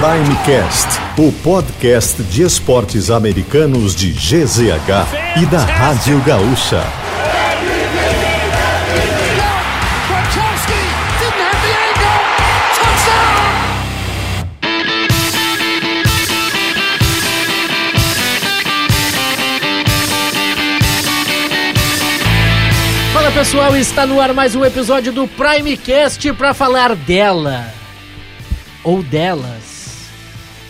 [0.00, 6.84] Primecast, o podcast de esportes americanos de GZH e da Rádio Gaúcha.
[23.12, 27.74] Fala pessoal, está no ar mais um episódio do Primecast para falar dela
[28.84, 29.77] ou delas.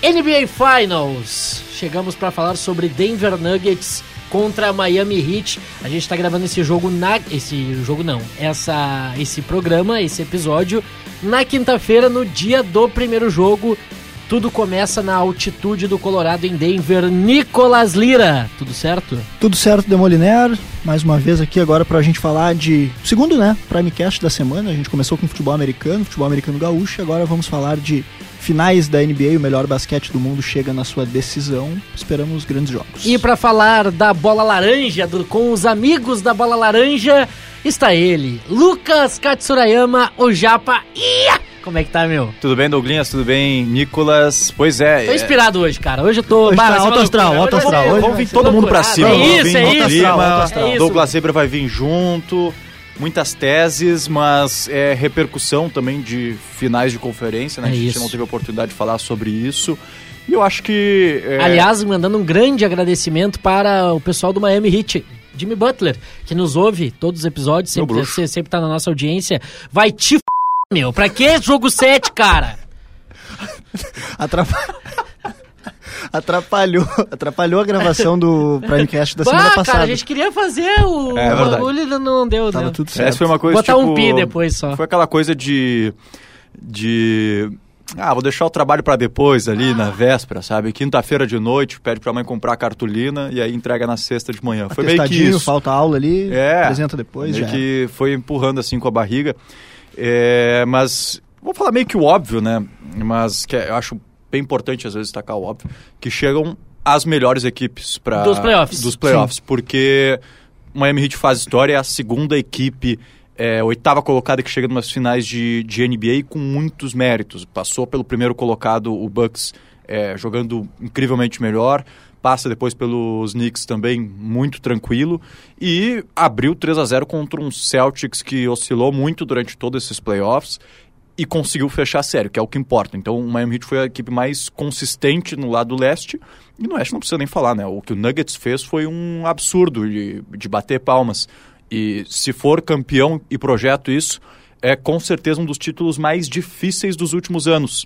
[0.02, 1.62] NBA Finals.
[1.72, 5.58] Chegamos para falar sobre Denver Nuggets contra Miami Heat.
[5.82, 10.84] A gente está gravando esse jogo na esse jogo não, essa esse programa, esse episódio
[11.22, 13.76] na quinta-feira no dia do primeiro jogo.
[14.28, 17.04] Tudo começa na altitude do Colorado em Denver.
[17.04, 19.18] Nicolas Lira, tudo certo?
[19.40, 20.56] Tudo certo, Demoliner.
[20.84, 22.90] Mais uma vez aqui agora pra gente falar de.
[23.02, 23.56] Segundo, né?
[23.70, 24.70] Primecast da semana.
[24.70, 27.00] A gente começou com futebol americano, futebol americano gaúcho.
[27.00, 28.04] Agora vamos falar de
[28.48, 29.36] finais da NBA.
[29.36, 31.70] O melhor basquete do mundo chega na sua decisão.
[31.94, 33.04] Esperamos grandes jogos.
[33.04, 37.28] E para falar da bola laranja, do, com os amigos da bola laranja,
[37.62, 40.80] está ele, Lucas Katsurayama, o Japa.
[40.96, 41.38] Ia!
[41.62, 42.32] Como é que tá, meu?
[42.40, 43.10] Tudo bem, Douglinhas?
[43.10, 44.50] Tudo bem, Nicolas?
[44.56, 45.04] Pois é.
[45.04, 46.02] Tô inspirado hoje, cara.
[46.02, 46.46] Hoje eu tô.
[46.46, 47.88] Hoje tá alto astral, alto astral.
[47.90, 48.94] Hoje Vamos vir todo mundo pra loucurada.
[48.94, 49.10] cima.
[49.10, 50.58] É isso, é isso.
[50.58, 50.78] É.
[50.78, 52.54] Douglas Zebra vai vir junto.
[52.98, 57.68] Muitas teses, mas é repercussão também de finais de conferência, né?
[57.68, 58.00] É a gente isso.
[58.00, 59.78] não teve a oportunidade de falar sobre isso.
[60.28, 61.22] E eu acho que.
[61.24, 65.04] é, Aliás, mandando um grande agradecimento para o pessoal do Miami Heat.
[65.36, 69.40] Jimmy Butler, que nos ouve todos os episódios, sempre, sempre tá na nossa audiência.
[69.70, 70.22] Vai te f...
[70.72, 70.92] meu.
[70.92, 72.58] Pra que jogo 7, cara?
[74.18, 74.74] Atrapa-
[76.12, 79.64] Atrapalhou, atrapalhou a gravação do Primecast da semana passada.
[79.72, 81.50] cara, a gente queria fazer o É verdade.
[81.50, 82.70] bagulho e não deu, Tava né?
[82.74, 83.08] tudo certo.
[83.08, 84.74] Essa foi uma coisa Botar um tipo, pi depois só.
[84.76, 85.92] Foi aquela coisa de.
[86.60, 87.50] de.
[87.96, 90.72] Ah, vou deixar o trabalho pra depois ali, na véspera, sabe?
[90.72, 94.68] Quinta-feira de noite, pede pra mãe comprar cartolina e aí entrega na sexta de manhã.
[94.68, 95.40] Foi meio que isso.
[95.40, 97.32] falta aula ali, É, apresenta depois.
[97.32, 97.50] meio Já.
[97.50, 99.34] que foi empurrando assim com a barriga.
[99.96, 102.62] É, mas vou falar meio que o óbvio, né?
[102.94, 103.98] Mas que eu acho
[104.30, 108.80] bem importante às vezes destacar o óbvio, que chegam as melhores equipes para Dos playoffs.
[108.80, 110.18] Dos playoffs, porque
[110.74, 112.98] o Miami Heat faz história, é a segunda equipe
[113.38, 117.44] é, oitava colocada que chega umas finais de, de NBA com muitos méritos.
[117.44, 119.54] Passou pelo primeiro colocado, o Bucks,
[119.86, 121.84] é, jogando incrivelmente melhor.
[122.20, 125.20] Passa depois pelos Knicks também muito tranquilo.
[125.60, 130.58] E abriu 3 a 0 contra um Celtics que oscilou muito durante todos esses playoffs
[131.18, 132.96] e conseguiu fechar a série, que é o que importa.
[132.96, 136.18] Então, o Miami Heat foi a equipe mais consistente no lado leste.
[136.56, 137.66] E no oeste não precisa nem falar, né?
[137.66, 141.28] O que o Nuggets fez foi um absurdo de, de bater palmas.
[141.68, 144.20] E se for campeão e projeto isso,
[144.62, 147.84] é com certeza um dos títulos mais difíceis dos últimos anos.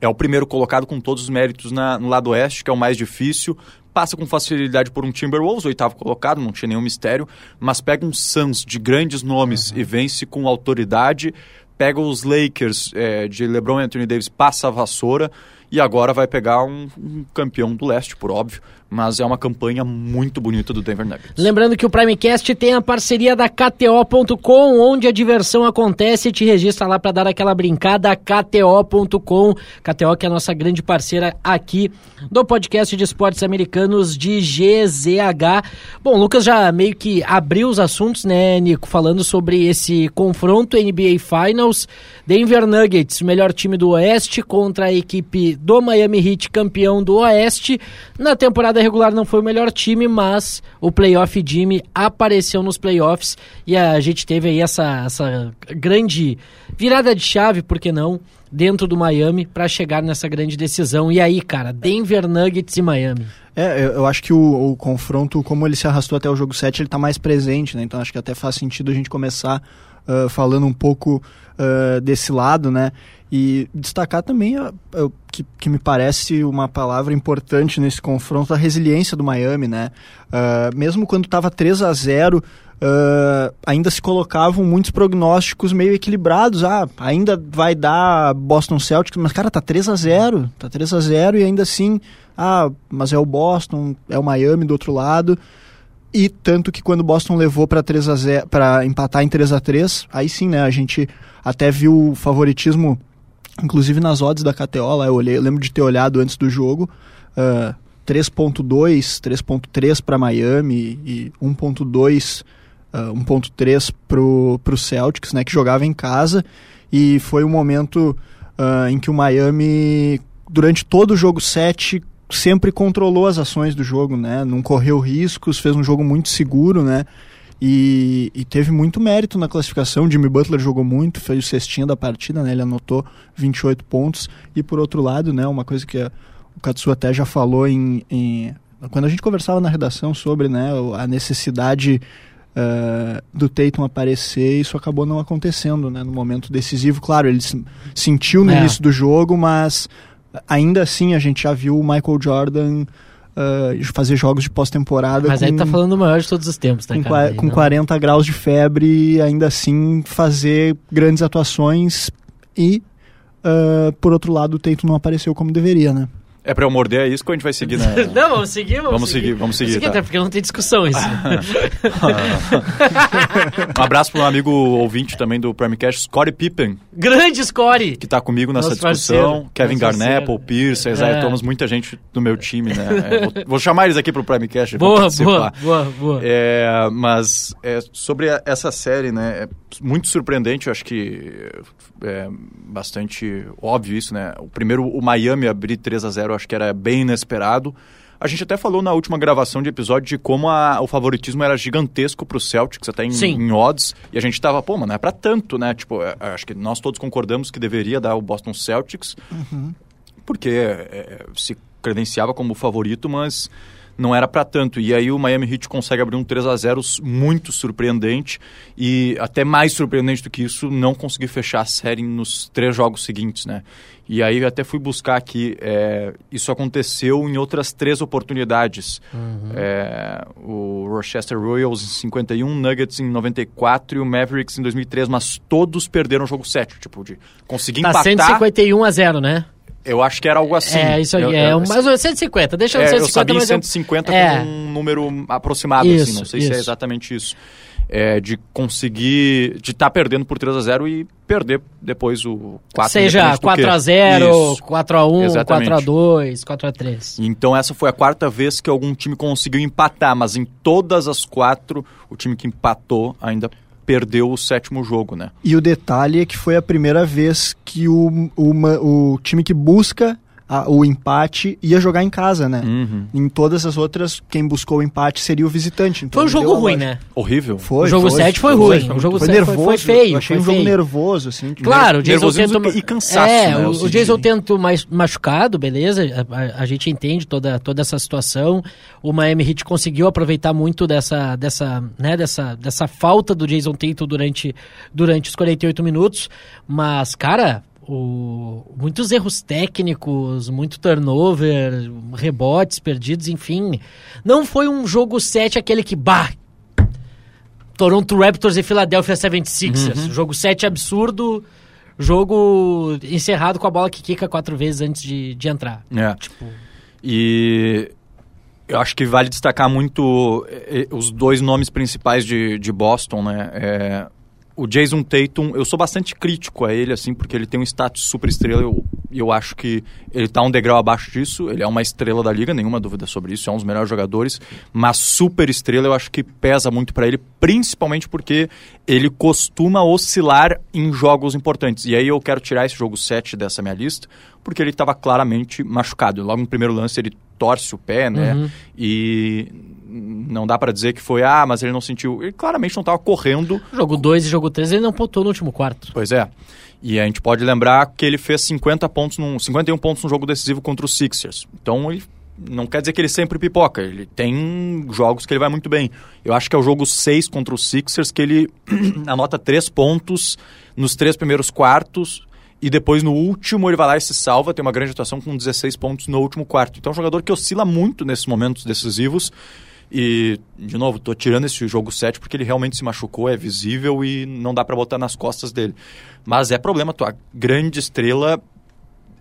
[0.00, 2.76] É o primeiro colocado com todos os méritos na- no lado oeste, que é o
[2.76, 3.56] mais difícil.
[3.94, 7.28] Passa com facilidade por um Timberwolves, oitavo colocado, não tinha nenhum mistério.
[7.60, 11.32] Mas pega um Suns de grandes nomes e vence com autoridade.
[11.80, 15.32] Pega os Lakers é, de LeBron e Anthony Davis, passa a vassoura.
[15.72, 18.60] E agora vai pegar um, um campeão do leste, por óbvio.
[18.90, 21.32] Mas é uma campanha muito bonita do Denver Nuggets.
[21.38, 26.32] Lembrando que o Primecast tem a parceria da KTO.com, onde a diversão acontece.
[26.32, 29.54] Te registra lá para dar aquela brincada, KTO.com.
[29.82, 31.90] KTO que é a nossa grande parceira aqui
[32.28, 35.62] do podcast de esportes americanos de GZH.
[36.02, 38.88] Bom, Lucas já meio que abriu os assuntos, né, Nico?
[38.88, 41.86] Falando sobre esse confronto NBA Finals.
[42.26, 47.80] Denver Nuggets, melhor time do Oeste, contra a equipe do Miami Heat, campeão do Oeste.
[48.18, 53.36] Na temporada regular não foi o melhor time, mas o playoff Jimmy apareceu nos playoffs
[53.66, 56.38] e a gente teve aí essa, essa grande
[56.76, 58.20] virada de chave, por que não,
[58.50, 61.10] dentro do Miami para chegar nessa grande decisão.
[61.10, 63.26] E aí, cara, Denver Nuggets e Miami.
[63.54, 66.82] É, eu, acho que o, o confronto, como ele se arrastou até o jogo 7,
[66.82, 67.82] ele tá mais presente, né?
[67.82, 69.62] Então acho que até faz sentido a gente começar
[70.06, 71.22] ah, falando um pouco
[71.58, 72.92] ah, desse lado, né?
[73.32, 78.56] E destacar também ah, ah, que, que me parece uma palavra importante nesse confronto, a
[78.56, 79.90] resiliência do Miami, né?
[80.32, 82.42] Ah, mesmo quando estava 3 a 0
[82.82, 86.64] ah, ainda se colocavam muitos prognósticos meio equilibrados.
[86.64, 91.00] Ah, ainda vai dar Boston Celtics, mas cara, tá 3 a 0 tá 3 a
[91.00, 92.00] 0 e ainda assim,
[92.36, 95.38] ah, mas é o Boston, é o Miami do outro lado.
[96.12, 99.60] E tanto que quando Boston levou para 3 a 0 para empatar em 3 a
[99.60, 101.08] 3 aí sim, né, a gente
[101.44, 102.98] até viu o favoritismo
[103.62, 106.48] inclusive nas odds da KTO, lá eu olhei, eu lembro de ter olhado antes do
[106.48, 106.88] jogo,
[107.36, 107.74] ah,
[108.06, 112.44] 3.2, 3.3 para Miami e 1.2
[112.92, 116.44] ah, 1.3 pro, pro Celtics, né, que jogava em casa
[116.92, 118.16] e foi um momento
[118.58, 123.82] ah, em que o Miami durante todo o jogo 7 sempre controlou as ações do
[123.82, 124.44] jogo, né?
[124.44, 127.04] Não correu riscos, fez um jogo muito seguro, né?
[127.60, 130.10] E, e, teve muito mérito na classificação.
[130.10, 132.52] Jimmy Butler jogou muito, fez o cestinha da partida, né?
[132.52, 133.04] Ele anotou
[133.36, 134.30] 28 pontos.
[134.56, 135.46] E por outro lado, né?
[135.46, 135.98] Uma coisa que
[136.56, 138.54] o Katsu até já falou em, em,
[138.90, 142.00] quando a gente conversava na redação sobre né, a necessidade
[142.56, 147.00] uh, do Tatum aparecer, isso acabou não acontecendo né, no momento decisivo.
[147.00, 147.40] Claro, ele
[147.94, 148.58] sentiu no é.
[148.58, 149.88] início do jogo, mas
[150.48, 152.86] ainda assim a gente já viu o Michael Jordan
[153.36, 155.28] uh, fazer jogos de pós-temporada.
[155.28, 157.34] Mas com, aí tá falando o maior de todos os tempos, tá, com, cara?
[157.34, 162.10] com 40 graus de febre e ainda assim fazer grandes atuações
[162.56, 162.82] e,
[163.44, 166.08] uh, por outro lado, o Teito não apareceu como deveria, né?
[166.50, 167.94] É pra eu morder a isca ou a gente vai seguir na...
[168.12, 169.26] não, vamos seguir, vamos, vamos seguir.
[169.26, 169.38] seguir.
[169.38, 169.90] Vamos seguir, seguir tá.
[169.90, 170.98] Até porque não tem discussão isso.
[173.78, 176.76] um abraço para um amigo ouvinte também do Primecast, Scottie Pippen.
[176.92, 177.96] Grande Scottie!
[177.96, 179.16] Que tá comigo nessa Nosso discussão.
[179.16, 179.50] Parceiro.
[179.54, 180.26] Kevin Nosso Garnett.
[180.26, 180.92] Paul Pierce, é.
[180.92, 182.88] Isaiah Thomas, muita gente do meu time, né?
[182.88, 184.76] É, vou, vou, chamar eles aqui pro Primecast.
[184.76, 186.20] Boa, boa, boa, boa.
[186.20, 189.44] É, mas é, sobre essa série, né?
[189.44, 189.48] É
[189.80, 191.32] muito surpreendente, eu acho que
[192.02, 192.28] é
[192.66, 194.34] bastante óbvio isso, né?
[194.38, 197.74] O primeiro, o Miami abrir 3 a 0 acho que era bem inesperado.
[198.18, 201.56] A gente até falou na última gravação de episódio de como a, o favoritismo era
[201.56, 203.94] gigantesco para o Celtics, até em, em, odds.
[204.12, 205.72] E a gente tava, pô, mas não é para tanto, né?
[205.72, 209.74] Tipo, é, acho que nós todos concordamos que deveria dar o Boston Celtics, uhum.
[210.26, 213.48] porque é, se credenciava como favorito, mas
[214.00, 214.80] não era para tanto.
[214.80, 218.40] E aí o Miami Heat consegue abrir um 3 a 0 muito surpreendente
[218.76, 223.04] e até mais surpreendente do que isso, não conseguir fechar a série nos três jogos
[223.04, 223.62] seguintes, né?
[224.08, 229.00] E aí eu até fui buscar aqui, é, isso aconteceu em outras três oportunidades.
[229.14, 229.52] Uhum.
[229.54, 235.40] É, o Rochester Royals em 51, Nuggets em 94 e o Mavericks em 2003, mas
[235.48, 238.02] todos perderam o jogo 7, tipo, de conseguir tá empatar...
[238.02, 239.44] 151 a 0, né?
[239.84, 240.78] Eu acho que era algo assim.
[240.78, 241.22] É, isso aí.
[241.22, 242.56] Eu, é, eu, mais ou menos 150.
[242.56, 244.38] Deixa no é, 150, eu sabia mas 150 é.
[244.38, 246.18] como um número aproximado, assim, isso, assim.
[246.18, 246.48] Não sei isso.
[246.48, 247.36] se é exatamente isso.
[247.92, 252.60] É, de conseguir, de estar tá perdendo por 3 a 0 e perder depois o
[252.72, 255.68] 4 Seja 4 a 0 4 a 1 exatamente.
[255.68, 259.16] 4 a 2 4 a 3 Então essa foi a quarta vez que algum time
[259.16, 263.50] conseguiu empatar, mas em todas as quatro, o time que empatou ainda
[263.90, 265.32] perdeu o sétimo jogo, né?
[265.42, 269.52] E o detalhe é que foi a primeira vez que o, o, o time que
[269.52, 270.16] busca
[270.50, 272.60] a, o empate ia jogar em casa, né?
[272.64, 273.06] Uhum.
[273.14, 276.04] Em todas as outras, quem buscou o empate seria o visitante.
[276.04, 276.98] Então foi um jogo ruim, né?
[277.14, 277.56] Horrível.
[277.56, 278.90] Foi, o jogo 7 foi, foi, ruim.
[278.96, 279.56] O jogo foi nervoso.
[279.58, 280.14] Foi, foi feio.
[280.14, 280.56] Eu achei foi um feio.
[280.56, 281.54] jogo nervoso, assim.
[281.54, 282.68] Claro, o Jason tento...
[282.76, 283.68] e cansaço, é, né?
[283.68, 286.02] O, o Jason tento mais machucado, beleza?
[286.02, 288.60] A, a, a, gente entende toda, toda essa situação.
[289.00, 294.04] O Miami Heat conseguiu aproveitar muito dessa, dessa, né, dessa, dessa falta do Jason Tatum
[294.04, 294.52] durante,
[294.92, 296.28] durante os 48 minutos.
[296.66, 303.80] Mas, cara, o, muitos erros técnicos, muito turnover, rebotes perdidos, enfim.
[304.24, 306.30] Não foi um jogo 7 aquele que, bah,
[307.76, 309.96] Toronto Raptors e Philadelphia 76ers.
[309.96, 310.12] Uhum.
[310.12, 311.42] Jogo 7 absurdo,
[311.98, 315.84] jogo encerrado com a bola que quica quatro vezes antes de, de entrar.
[315.94, 316.14] É.
[316.14, 316.46] Tipo...
[317.02, 317.90] E
[318.68, 323.22] eu acho que vale destacar muito eh, eh, os dois nomes principais de, de Boston,
[323.22, 323.50] né?
[323.54, 324.06] É,
[324.60, 328.04] o Jason Tatum, eu sou bastante crítico a ele, assim, porque ele tem um status
[328.04, 328.60] super estrela.
[328.60, 331.48] Eu, eu acho que ele está um degrau abaixo disso.
[331.48, 333.48] Ele é uma estrela da liga, nenhuma dúvida sobre isso.
[333.48, 334.38] É um dos melhores jogadores.
[334.70, 338.50] Mas super estrela eu acho que pesa muito para ele, principalmente porque
[338.86, 341.86] ele costuma oscilar em jogos importantes.
[341.86, 344.08] E aí eu quero tirar esse jogo 7 dessa minha lista,
[344.44, 346.22] porque ele estava claramente machucado.
[346.22, 348.34] Logo no primeiro lance ele torce o pé, né?
[348.34, 348.50] Uhum.
[348.76, 349.50] E
[349.90, 352.22] não dá para dizer que foi, ah, mas ele não sentiu.
[352.22, 353.60] Ele claramente não estava correndo.
[353.72, 355.90] Jogo 2 e jogo 3 ele não pontou no último quarto.
[355.92, 356.28] Pois é.
[356.82, 360.24] E a gente pode lembrar que ele fez 50 pontos num, 51 pontos no jogo
[360.24, 361.46] decisivo contra os Sixers.
[361.60, 362.02] Então ele
[362.48, 365.90] não quer dizer que ele sempre pipoca, ele tem jogos que ele vai muito bem.
[366.24, 368.48] Eu acho que é o jogo 6 contra os Sixers que ele
[369.06, 370.38] anota 3 pontos
[370.74, 372.26] nos três primeiros quartos
[372.62, 375.36] e depois no último ele vai lá e se salva, tem uma grande atuação com
[375.36, 376.78] 16 pontos no último quarto.
[376.78, 379.30] Então é um jogador que oscila muito nesses momentos decisivos
[379.90, 384.04] e, de novo, estou tirando esse jogo 7 porque ele realmente se machucou, é visível
[384.04, 385.74] e não dá para botar nas costas dele.
[386.24, 388.40] Mas é problema, tua grande estrela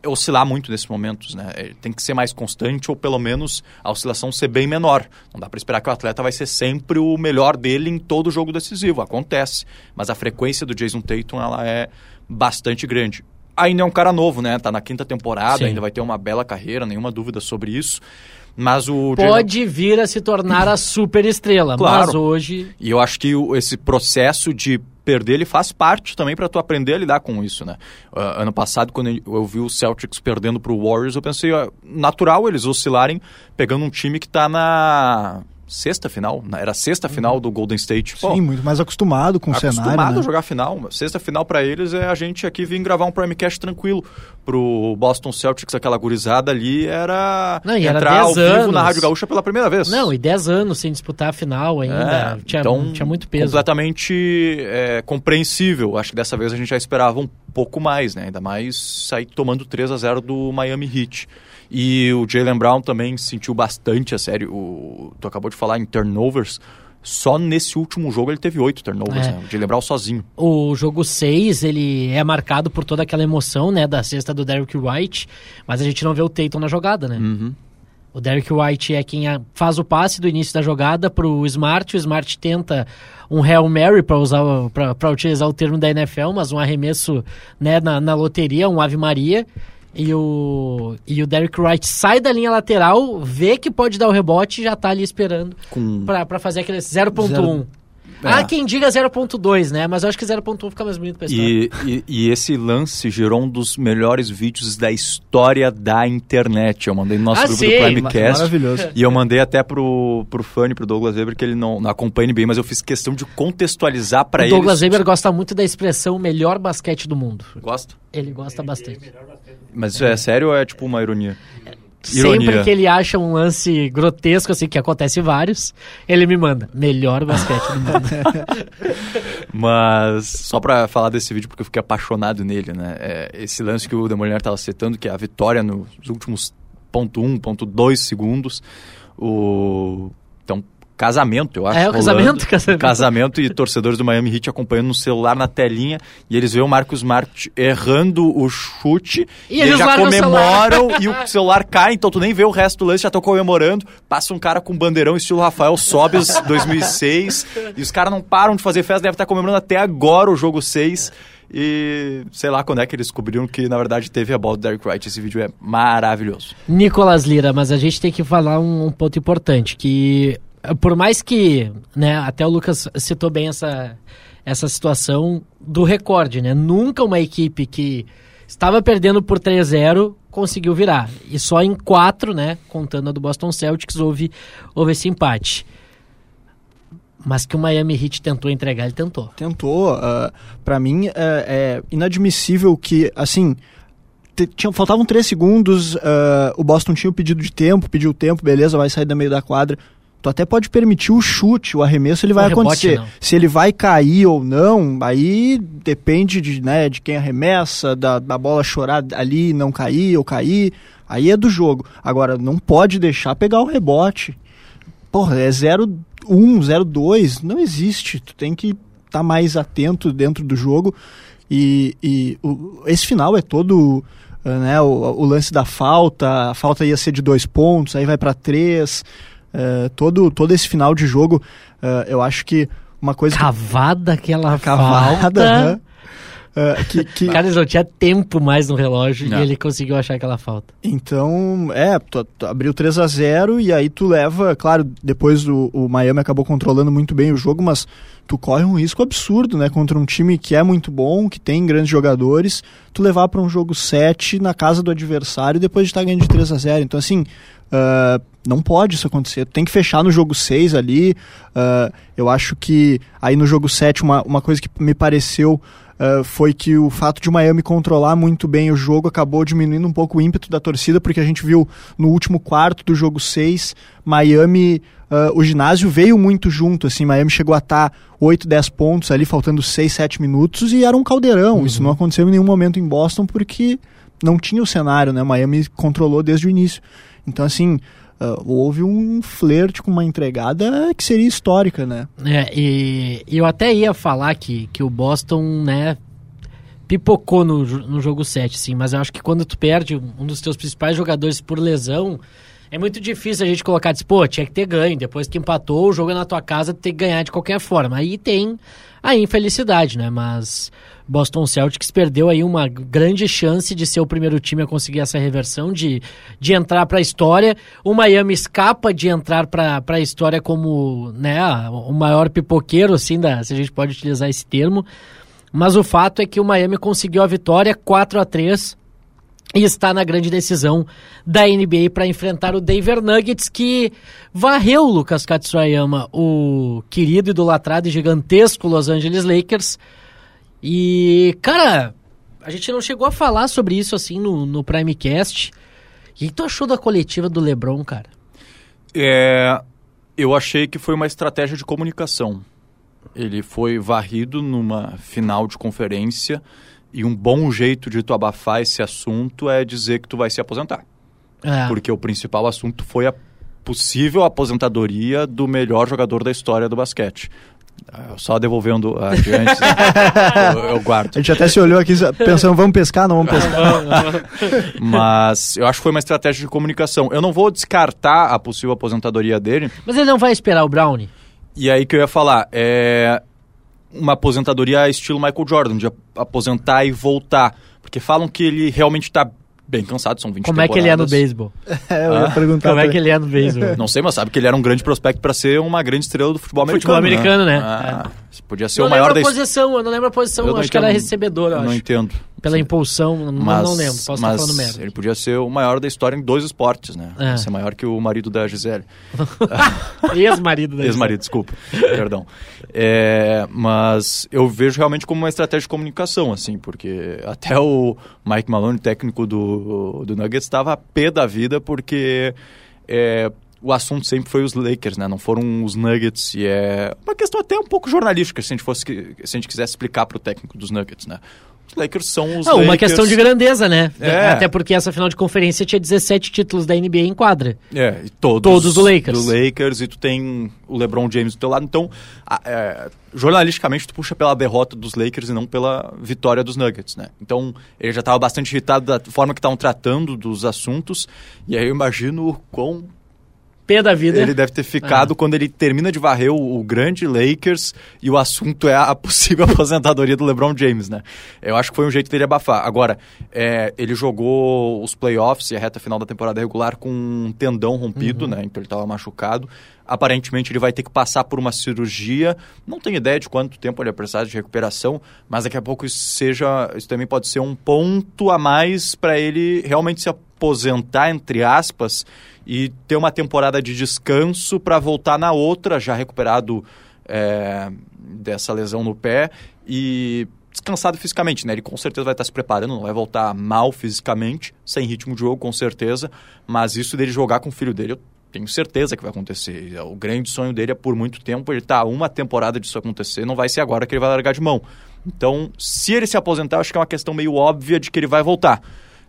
[0.05, 1.51] oscilar muito nesses momentos, né?
[1.57, 5.05] Ele tem que ser mais constante ou pelo menos a oscilação ser bem menor.
[5.33, 8.31] Não dá para esperar que o atleta vai ser sempre o melhor dele em todo
[8.31, 11.89] jogo decisivo, acontece, mas a frequência do Jason Tatum ela é
[12.27, 13.25] bastante grande.
[13.57, 14.57] Ainda é um cara novo, né?
[14.57, 15.65] Tá na quinta temporada, Sim.
[15.65, 17.99] ainda vai ter uma bela carreira, nenhuma dúvida sobre isso.
[18.61, 22.07] Mas o Pode vir a se tornar a super estrela, claro.
[22.07, 22.75] mas hoje.
[22.77, 26.95] E eu acho que esse processo de perder, ele faz parte também para tu aprender
[26.95, 27.77] a lidar com isso, né?
[28.11, 31.71] Uh, ano passado, quando eu vi o Celtics perdendo para o Warriors, eu pensei, uh,
[31.81, 33.21] natural eles oscilarem
[33.55, 37.13] pegando um time que está na sexta final, era a sexta uhum.
[37.13, 38.17] final do Golden State.
[38.17, 39.79] Pô, Sim, muito mais acostumado com o cenário.
[39.81, 40.19] Acostumado né?
[40.19, 40.91] a jogar final.
[40.91, 44.03] Sexta final para eles é a gente aqui vir gravar um Primecast tranquilo.
[44.43, 48.73] Pro Boston Celtics, aquela gurizada ali era Não, e entrar era ao vivo anos.
[48.73, 49.87] na Rádio Gaúcha pela primeira vez.
[49.89, 52.39] Não, e 10 anos sem disputar a final ainda.
[52.39, 53.45] É, tinha, então, tinha muito peso.
[53.45, 55.97] Completamente é, compreensível.
[55.97, 58.25] Acho que dessa vez a gente já esperava um pouco mais, né?
[58.25, 58.75] Ainda mais
[59.07, 61.27] sair tomando 3 a 0 do Miami Heat.
[61.71, 64.51] E o Jalen Brown também sentiu bastante a sério.
[64.53, 66.59] O, tu acabou de falar em turnovers.
[67.01, 69.31] Só nesse último jogo ele teve oito turnovers, é.
[69.31, 69.43] né?
[69.45, 70.25] O Jalen Brown sozinho.
[70.35, 73.87] O jogo 6, ele é marcado por toda aquela emoção, né?
[73.87, 75.27] Da cesta do Derrick White.
[75.65, 77.17] Mas a gente não vê o Tatum na jogada, né?
[77.17, 77.53] Uhum.
[78.11, 81.95] O Derrick White é quem faz o passe do início da jogada para o Smart.
[81.95, 82.87] O Smart tenta
[83.29, 84.41] um Hail Mary, para usar
[84.73, 87.23] para utilizar o termo da NFL, mas um arremesso
[87.59, 89.45] né, na, na loteria, um Ave Maria
[89.93, 94.11] e o, e o Derek Wright sai da linha lateral, vê que pode dar o
[94.11, 96.05] rebote e já tá ali esperando Com...
[96.05, 97.65] para fazer aquele 0.1.
[98.23, 98.27] É.
[98.27, 99.87] Há quem diga 0.2, né?
[99.87, 103.43] Mas eu acho que 0.1 fica mais bonito pra e, e, e, esse lance gerou
[103.43, 106.87] um dos melhores vídeos da história da internet.
[106.87, 108.39] Eu mandei no nosso ah, grupo sim, do Primecast.
[108.39, 108.89] Maravilhoso.
[108.93, 112.33] E eu mandei até pro, pro Fanny, pro Douglas Weber, que ele não, não acompanha
[112.33, 114.53] bem, mas eu fiz questão de contextualizar para ele.
[114.53, 117.45] O Douglas Weber gosta muito da expressão melhor basquete do mundo.
[117.61, 117.95] Gosta?
[118.11, 119.13] Ele gosta bastante.
[119.73, 121.37] Mas isso é sério ou é tipo uma ironia?
[122.13, 122.39] Ironia.
[122.39, 125.73] Sempre que ele acha um lance grotesco, assim, que acontece vários,
[126.07, 126.69] ele me manda.
[126.73, 128.09] Melhor basquete do mundo.
[129.53, 132.95] Mas, só pra falar desse vídeo, porque eu fiquei apaixonado nele, né?
[132.99, 136.53] É, esse lance que o Demoliner tava citando, que é a vitória nos últimos
[136.91, 138.63] ponto um, ponto dois segundos.
[139.17, 140.11] O...
[140.99, 141.79] Casamento, eu acho.
[141.79, 142.81] É, o casamento, casamento.
[142.81, 145.97] Casamento e torcedores do Miami Heat acompanhando no celular na telinha
[146.29, 151.07] e eles veem o Marcos Smart errando o chute e, e eles já comemoram e
[151.07, 153.85] o celular cai, então tu nem vê o resto do lance, já estão comemorando.
[154.09, 158.57] Passa um cara com um bandeirão estilo Rafael Sobes 2006 e os caras não param
[158.57, 161.13] de fazer festa, deve estar comemorando até agora o jogo 6.
[161.51, 164.61] E sei lá quando é que eles descobriram que na verdade teve a bola do
[164.61, 165.07] Derek Wright.
[165.07, 166.53] Esse vídeo é maravilhoso.
[166.67, 170.37] Nicolas Lira, mas a gente tem que falar um, um ponto importante: que
[170.79, 173.97] por mais que, né, até o Lucas citou bem essa,
[174.45, 176.53] essa situação do recorde, né?
[176.53, 178.05] Nunca uma equipe que
[178.47, 181.09] estava perdendo por 3-0 conseguiu virar.
[181.29, 184.31] E só em quatro, né, contando a do Boston Celtics, houve,
[184.75, 185.65] houve esse empate.
[187.25, 189.27] Mas que o Miami Heat tentou entregar, ele tentou.
[189.35, 189.93] Tentou.
[189.93, 190.31] Uh,
[190.63, 193.57] para mim, é, é, inadmissível que, assim,
[194.55, 195.99] tinha, faltavam três segundos, uh,
[196.55, 199.41] o Boston tinha o pedido de tempo, pediu tempo, beleza, vai sair da meio da
[199.41, 199.77] quadra
[200.21, 202.91] tu até pode permitir o chute, o arremesso ele vai o acontecer.
[202.91, 208.19] Rebote, Se ele vai cair ou não, aí depende de, né, de quem arremessa, da,
[208.19, 210.73] da bola chorar ali, não cair ou cair.
[211.07, 211.85] Aí é do jogo.
[212.03, 214.37] Agora, não pode deixar pegar o rebote.
[215.11, 215.89] Porra, é 0-1,
[216.27, 218.19] 0-2, não existe.
[218.19, 220.93] Tu tem que estar tá mais atento dentro do jogo.
[221.49, 224.03] E, e o, esse final é todo
[224.43, 228.17] né, o, o, lance da falta, a falta ia ser de dois pontos, aí vai
[228.17, 229.03] para três.
[229.53, 231.41] É, todo, todo esse final de jogo,
[231.81, 232.69] uh, eu acho que
[233.01, 233.35] uma coisa.
[233.35, 234.33] Cavada que...
[234.33, 235.65] aquela Cavada, falta.
[235.65, 235.79] Né?
[236.49, 237.27] Uh, que, que...
[237.27, 239.39] Cara, eles não tinha tempo mais no relógio não.
[239.39, 240.73] e ele conseguiu achar aquela falta.
[240.83, 245.69] Então, é, tu, tu abriu 3 a 0 e aí tu leva, claro, depois o,
[245.71, 247.87] o Miami acabou controlando muito bem o jogo, mas
[248.27, 251.65] tu corre um risco absurdo, né, contra um time que é muito bom, que tem
[251.65, 252.63] grandes jogadores,
[252.93, 256.21] tu levar para um jogo 7 na casa do adversário depois de estar tá ganhando
[256.21, 256.83] de 3 a 0.
[256.83, 257.25] Então, assim,
[257.71, 259.45] uh, não pode isso acontecer.
[259.45, 261.15] Tem que fechar no jogo 6 ali.
[261.49, 265.61] Uh, eu acho que aí no jogo 7, uma, uma coisa que me pareceu
[265.99, 269.91] Uh, foi que o fato de Miami controlar muito bem o jogo acabou diminuindo um
[269.91, 273.75] pouco o ímpeto da torcida, porque a gente viu no último quarto do jogo 6,
[274.05, 279.11] Miami, uh, o ginásio veio muito junto, assim, Miami chegou a estar 8, 10 pontos
[279.11, 281.57] ali, faltando 6, 7 minutos, e era um caldeirão.
[281.57, 281.65] Uhum.
[281.65, 283.77] Isso não aconteceu em nenhum momento em Boston, porque
[284.23, 285.21] não tinha o cenário, né?
[285.21, 286.81] Miami controlou desde o início.
[287.29, 287.79] Então, assim,
[288.21, 292.05] Uh, houve um flerte com uma entregada que seria histórica, né?
[292.25, 295.95] É, e eu até ia falar que, que o Boston, né,
[296.85, 300.41] pipocou no, no jogo 7, sim, mas eu acho que quando tu perde um dos
[300.41, 302.19] teus principais jogadores por lesão,
[302.71, 304.95] É muito difícil a gente colocar, diz, pô, tinha que ter ganho.
[304.97, 307.97] Depois que empatou, o jogo é na tua casa, tem que ganhar de qualquer forma.
[307.97, 308.59] Aí tem
[309.01, 310.09] a infelicidade, né?
[310.09, 310.71] Mas
[311.07, 315.17] Boston Celtics perdeu aí uma grande chance de ser o primeiro time a conseguir essa
[315.17, 316.01] reversão, de,
[316.39, 317.55] de entrar para a história.
[317.83, 321.39] O Miami escapa de entrar para a história como né,
[321.69, 324.85] o maior pipoqueiro, assim, da, se a gente pode utilizar esse termo.
[325.51, 328.77] Mas o fato é que o Miami conseguiu a vitória 4 a 3
[329.53, 330.85] e está na grande decisão
[331.25, 333.91] da NBA para enfrentar o Denver Nuggets, que
[334.31, 339.79] varreu Lucas Katsuyama, o querido, idolatrado e gigantesco Los Angeles Lakers.
[340.61, 341.95] E, cara,
[342.41, 345.51] a gente não chegou a falar sobre isso assim no, no Primecast.
[346.11, 348.09] O que tu achou da coletiva do LeBron, cara?
[348.93, 349.59] É,
[350.15, 352.43] eu achei que foi uma estratégia de comunicação.
[353.15, 356.41] Ele foi varrido numa final de conferência
[356.93, 360.41] e um bom jeito de tu abafar esse assunto é dizer que tu vai se
[360.41, 360.83] aposentar.
[361.43, 361.67] É.
[361.67, 363.13] Porque o principal assunto foi a
[363.63, 367.29] possível aposentadoria do melhor jogador da história do basquete.
[367.91, 370.53] Ah, Só devolvendo adiante, né?
[370.53, 371.11] eu, eu guardo.
[371.15, 374.25] A gente até se olhou aqui pensando, vamos pescar, não vamos pescar.
[374.81, 377.09] Mas eu acho que foi uma estratégia de comunicação.
[377.11, 379.71] Eu não vou descartar a possível aposentadoria dele.
[379.85, 381.09] Mas ele não vai esperar o Brownie?
[381.55, 383.21] E aí que eu ia falar, é
[383.93, 387.55] uma aposentadoria estilo Michael Jordan, de ap- aposentar e voltar.
[387.81, 389.29] Porque falam que ele realmente está
[389.67, 391.11] bem cansado, são 20 Como é que ele é no temporadas.
[391.11, 391.51] beisebol?
[391.89, 392.69] É, eu ia Ah, perguntar.
[392.69, 393.77] Como é que ele é no beisebol?
[393.77, 396.33] Não sei, mas sabe que ele era um grande prospecto para ser uma grande estrela
[396.33, 396.81] do futebol americano.
[396.95, 397.59] Futebol americano, né?
[397.63, 398.09] Ah,
[398.47, 400.49] Podia ser não o maior lembro da a posição, eu não lembro a posição, Eu
[400.49, 401.77] eu não acho que era entendo- recebedor, eu Eu não acho.
[401.77, 402.15] entendo.
[402.41, 404.81] Pela impulsão, não, Mas, não lembro, posso estar falando merda.
[404.81, 407.13] ele podia ser o maior da história em dois esportes, né?
[407.19, 407.37] É.
[407.37, 408.83] Ser maior que o marido da Gisele.
[410.15, 411.53] Ex-marido da Ex-marido, desculpa.
[411.71, 412.25] Perdão.
[412.73, 418.49] É, mas eu vejo realmente como uma estratégia de comunicação, assim, porque até o Mike
[418.49, 422.33] Malone, técnico do, do Nuggets, estava a pé da vida porque
[422.87, 423.31] é,
[423.61, 425.07] o assunto sempre foi os Lakers, né?
[425.07, 426.33] Não foram os Nuggets.
[426.33, 429.47] E é uma questão até um pouco jornalística, se a gente, fosse, se a gente
[429.47, 431.19] quisesse explicar para o técnico dos Nuggets, né?
[431.69, 432.79] Os Lakers são os Ah, uma Lakers.
[432.91, 433.91] questão de grandeza, né?
[433.99, 434.29] É.
[434.31, 437.57] Até porque essa final de conferência tinha 17 títulos da NBA em quadra.
[437.73, 439.23] É, e todos, Todos do Lakers.
[439.25, 441.63] Do Lakers, e tu tem o LeBron James do teu lado.
[441.63, 441.89] Então,
[442.25, 446.95] a- é, jornalisticamente, tu puxa pela derrota dos Lakers e não pela vitória dos Nuggets,
[446.95, 447.09] né?
[447.21, 451.07] Então, ele já estava bastante irritado da forma que estavam tratando dos assuntos.
[451.47, 452.83] E aí eu imagino o quão
[453.69, 454.19] Pé da vida.
[454.19, 458.17] ele deve ter ficado quando ele termina de varrer o, o grande Lakers e o
[458.17, 461.03] assunto é a possível aposentadoria do LeBron James, né?
[461.39, 462.65] Eu acho que foi um jeito dele abafar.
[462.65, 462.97] Agora,
[463.31, 467.75] é, ele jogou os playoffs e a reta final da temporada regular com um tendão
[467.75, 468.41] rompido, né?
[468.43, 469.47] Então ele estava machucado.
[469.85, 472.35] Aparentemente ele vai ter que passar por uma cirurgia.
[472.65, 475.85] Não tenho ideia de quanto tempo ele vai precisar de recuperação, mas daqui a pouco
[475.85, 481.11] isso seja, isso também pode ser um ponto a mais para ele realmente se aposentar
[481.11, 482.03] entre aspas
[482.51, 486.65] e ter uma temporada de descanso para voltar na outra já recuperado
[487.07, 489.29] é, dessa lesão no pé
[489.67, 491.53] e descansado fisicamente, né?
[491.53, 495.19] Ele com certeza vai estar se preparando, não vai voltar mal fisicamente, sem ritmo de
[495.19, 496.09] jogo com certeza,
[496.47, 497.99] mas isso dele jogar com o filho dele, eu
[498.31, 499.79] tenho certeza que vai acontecer.
[499.81, 503.35] O grande sonho dele é por muito tempo, ele está uma temporada disso acontecer, não
[503.35, 504.59] vai ser agora que ele vai largar de mão.
[505.05, 508.07] Então, se ele se aposentar, acho que é uma questão meio óbvia de que ele
[508.07, 508.59] vai voltar.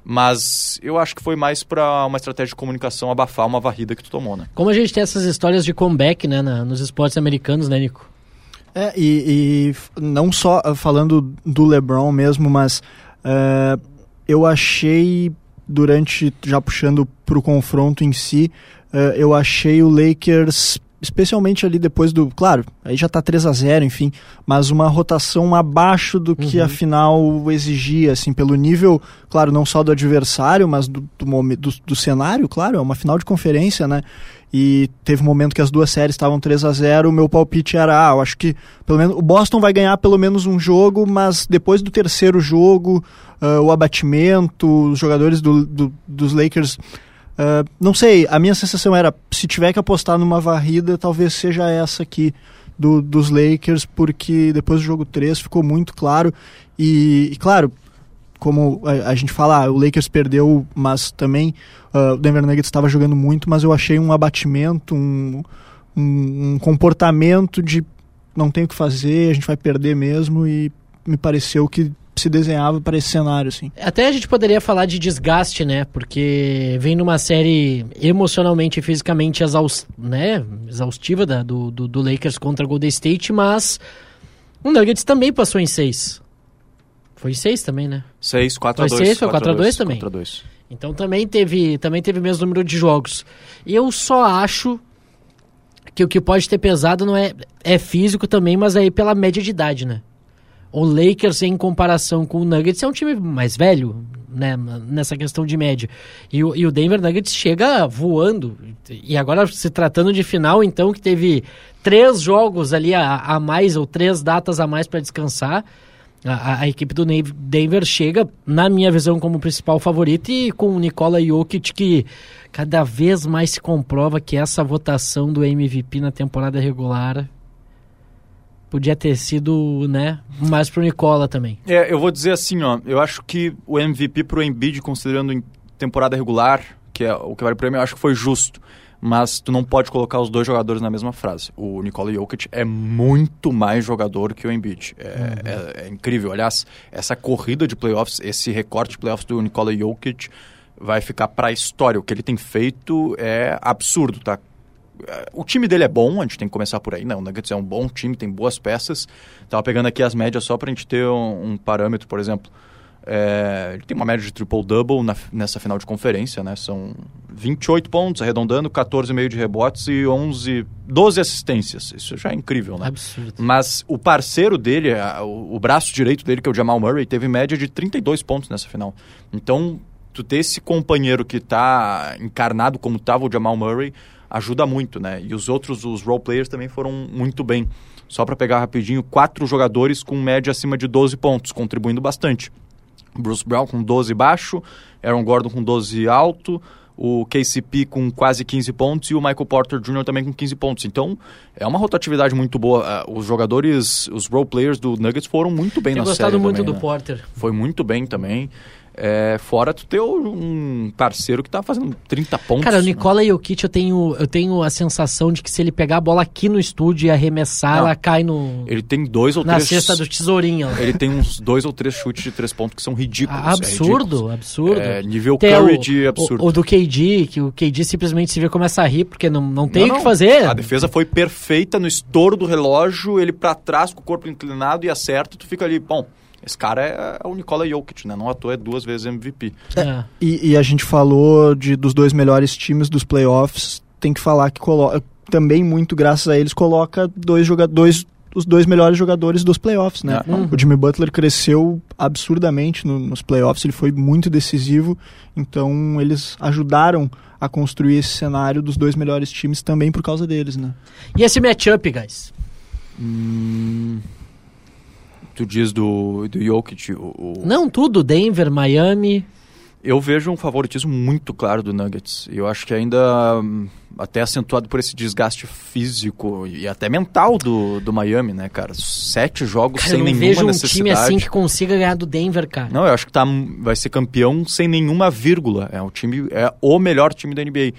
[0.04, 4.02] Mas eu acho que foi mais para uma estratégia de comunicação abafar uma varrida que
[4.02, 4.46] tu tomou, né?
[4.54, 8.08] Como a gente tem essas histórias de comeback, né, na- nos esportes americanos, né, Nico?
[8.74, 12.82] É, e, e não só ah, falando do LeBron mesmo, mas
[13.24, 13.78] eh,
[14.28, 15.32] eu achei,
[15.66, 18.50] durante, já puxando pro confronto em si,
[18.92, 22.28] eh, eu achei o Lakers, especialmente ali depois do.
[22.34, 24.12] Claro, aí já tá 3 a 0 enfim,
[24.46, 26.64] mas uma rotação abaixo do que Uhum.
[26.64, 31.74] a final exigia, assim, pelo nível, claro, não só do adversário, mas do, do, do,
[31.86, 34.02] do cenário, claro, é uma final de conferência, né?
[34.52, 37.76] E teve um momento que as duas séries estavam 3 a 0 o meu palpite
[37.76, 41.06] era, ah, eu acho que pelo menos o Boston vai ganhar pelo menos um jogo,
[41.08, 43.02] mas depois do terceiro jogo,
[43.40, 46.76] ah, o abatimento, os jogadores do, do- dos Lakers,
[47.38, 51.68] ah, não sei, a minha sensação era, se tiver que apostar numa varrida, talvez seja
[51.70, 52.34] essa aqui
[52.78, 56.32] do- dos Lakers, porque depois do jogo 3 ficou muito claro,
[56.78, 57.70] e, e claro,
[58.38, 61.54] como a, a gente fala, ah, o Lakers perdeu, mas também
[61.92, 65.42] ah, o Denver Nuggets estava jogando muito, mas eu achei um abatimento, um,
[65.96, 67.84] um, um comportamento de
[68.34, 70.72] não tem o que fazer, a gente vai perder mesmo e
[71.06, 73.72] me pareceu que se desenhava para esse cenário, assim.
[73.80, 75.84] Até a gente poderia falar de desgaste, né?
[75.86, 80.44] Porque vem numa série emocionalmente e fisicamente exaus, né?
[80.68, 83.80] exaustiva da- do, do, do Lakers contra Golden State, mas
[84.62, 86.20] o Nuggets também passou em seis.
[87.16, 88.02] Foi em seis também, né?
[88.20, 89.06] 6, 4 a Foi 2.
[89.08, 89.96] seis, foi 4 a 2 também.
[89.98, 90.42] 4 a 2.
[90.70, 93.24] Então também teve, também teve o mesmo número de jogos.
[93.66, 94.78] Eu só acho
[95.94, 97.32] que o que pode ter pesado não é,
[97.64, 100.00] é físico também, mas aí pela média de idade, né?
[100.72, 104.56] O Lakers, em comparação com o Nuggets, é um time mais velho, né?
[104.56, 105.88] Nessa questão de média.
[106.32, 108.56] E o, e o Denver Nuggets chega voando.
[108.88, 111.42] E agora, se tratando de final, então, que teve
[111.82, 115.64] três jogos ali a, a mais, ou três datas a mais para descansar.
[116.24, 120.78] A, a, equipe do Denver chega, na minha visão, como principal favorito e com o
[120.78, 122.06] Nikola Jokic, que
[122.52, 127.26] cada vez mais se comprova que essa votação do MVP na temporada regular
[128.70, 131.58] podia ter sido, né, mais pro Nicola também.
[131.66, 135.42] É, eu vou dizer assim, ó, eu acho que o MVP pro Embiid, considerando em
[135.76, 138.60] temporada regular, que é o que vale o prêmio, eu acho que foi justo.
[139.02, 141.50] Mas tu não pode colocar os dois jogadores na mesma frase.
[141.56, 144.94] O Nikola Jokic é muito mais jogador que o Embiid.
[144.98, 145.14] É, uhum.
[145.44, 146.32] é, é incrível.
[146.32, 150.28] Aliás, essa corrida de playoffs, esse recorte de playoffs do Nikola Jokic
[150.78, 151.98] vai ficar para a história.
[151.98, 154.38] O que ele tem feito é absurdo, tá?
[155.32, 157.14] O time dele é bom, a gente tem que começar por aí, né?
[157.14, 159.06] O Nuggets é um bom time, tem boas peças.
[159.48, 162.50] Tava pegando aqui as médias só pra gente ter um, um parâmetro, por exemplo.
[163.06, 164.98] É, ele tem uma média de triple-double
[165.32, 166.54] nessa final de conferência, né?
[166.54, 166.94] São
[167.32, 171.92] 28 pontos, arredondando, 14,5 de rebotes e 11, 12 assistências.
[171.96, 172.88] Isso já é incrível, né?
[172.88, 173.34] Absurdo.
[173.38, 177.06] Mas o parceiro dele, a, o, o braço direito dele, que é o Jamal Murray,
[177.06, 178.94] teve média de 32 pontos nessa final.
[179.32, 179.80] Então,
[180.12, 183.94] tu ter esse companheiro que tá encarnado como tava o Jamal Murray
[184.30, 185.20] ajuda muito, né?
[185.22, 187.68] E os outros, os role players também foram muito bem.
[188.08, 192.50] Só para pegar rapidinho, quatro jogadores com média acima de 12 pontos, contribuindo bastante.
[193.16, 194.62] Bruce Brown com 12 baixo,
[195.02, 196.60] Aaron Gordon com 12 alto,
[196.96, 200.04] o KCP com quase 15 pontos e o Michael Porter Jr.
[200.04, 200.84] também com 15 pontos.
[200.84, 201.16] Então,
[201.56, 202.84] é uma rotatividade muito boa.
[202.84, 206.24] Ah, os jogadores, os role players do Nuggets foram muito bem Tenho na série.
[206.24, 206.80] gostado muito também, do né?
[206.80, 207.24] Porter.
[207.34, 208.50] Foi muito bem também.
[208.94, 212.64] É, fora tu ter um parceiro que tá fazendo 30 pontos.
[212.64, 213.28] Cara, o Nicola né?
[213.28, 216.48] Jokic, eu tenho, eu tenho a sensação de que se ele pegar a bola aqui
[216.48, 218.64] no estúdio e arremessar, Não, ela cai no.
[218.66, 219.70] Ele tem dois ou na três.
[219.70, 220.68] Na cesta do tesourinho.
[220.78, 223.40] Ele tem uns dois ou três chutes de três pontos que são ridículos.
[223.42, 224.80] Ah, absurdo, é absurdo.
[224.80, 226.44] É, nível tem Curry o, de absurdo.
[226.44, 229.40] O, o, do KD, que o KD simplesmente se vê começa a rir, porque não,
[229.40, 230.44] não tem o que fazer.
[230.44, 234.84] A defesa foi perfeita no estouro do relógio, ele para trás com o corpo inclinado
[234.84, 236.06] e acerta, tu fica ali, bom.
[236.44, 238.16] Esse cara é, é o Nikola Jokic, né?
[238.16, 239.52] Não à toa é duas vezes MVP.
[239.76, 240.04] É.
[240.20, 243.82] E, e, a gente falou de, dos dois melhores times dos playoffs.
[243.98, 248.64] Tem que falar que coloca, também muito graças a eles coloca dois jogadores os dois
[248.64, 250.20] melhores jogadores dos playoffs, né?
[250.24, 250.48] Uhum.
[250.52, 254.96] O Jimmy Butler cresceu absurdamente no, nos playoffs, ele foi muito decisivo,
[255.36, 260.56] então eles ajudaram a construir esse cenário dos dois melhores times também por causa deles,
[260.56, 260.72] né?
[261.18, 262.32] E esse matchup, guys?
[263.00, 263.98] Hum
[265.40, 266.92] tu diz do, do Jokic?
[266.92, 267.42] O, o...
[267.44, 268.02] Não, tudo.
[268.02, 269.24] Denver, Miami.
[269.82, 272.28] Eu vejo um favoritismo muito claro do Nuggets.
[272.30, 273.66] Eu acho que ainda hum,
[273.98, 278.74] até acentuado por esse desgaste físico e até mental do, do Miami, né, cara?
[278.74, 280.76] Sete jogos cara, sem eu nenhuma vejo um necessidade.
[280.76, 282.68] time assim que consiga ganhar do Denver, cara.
[282.70, 283.24] Não, eu acho que tá,
[283.58, 285.70] vai ser campeão sem nenhuma vírgula.
[285.72, 287.72] É um time, é o melhor time da NBA.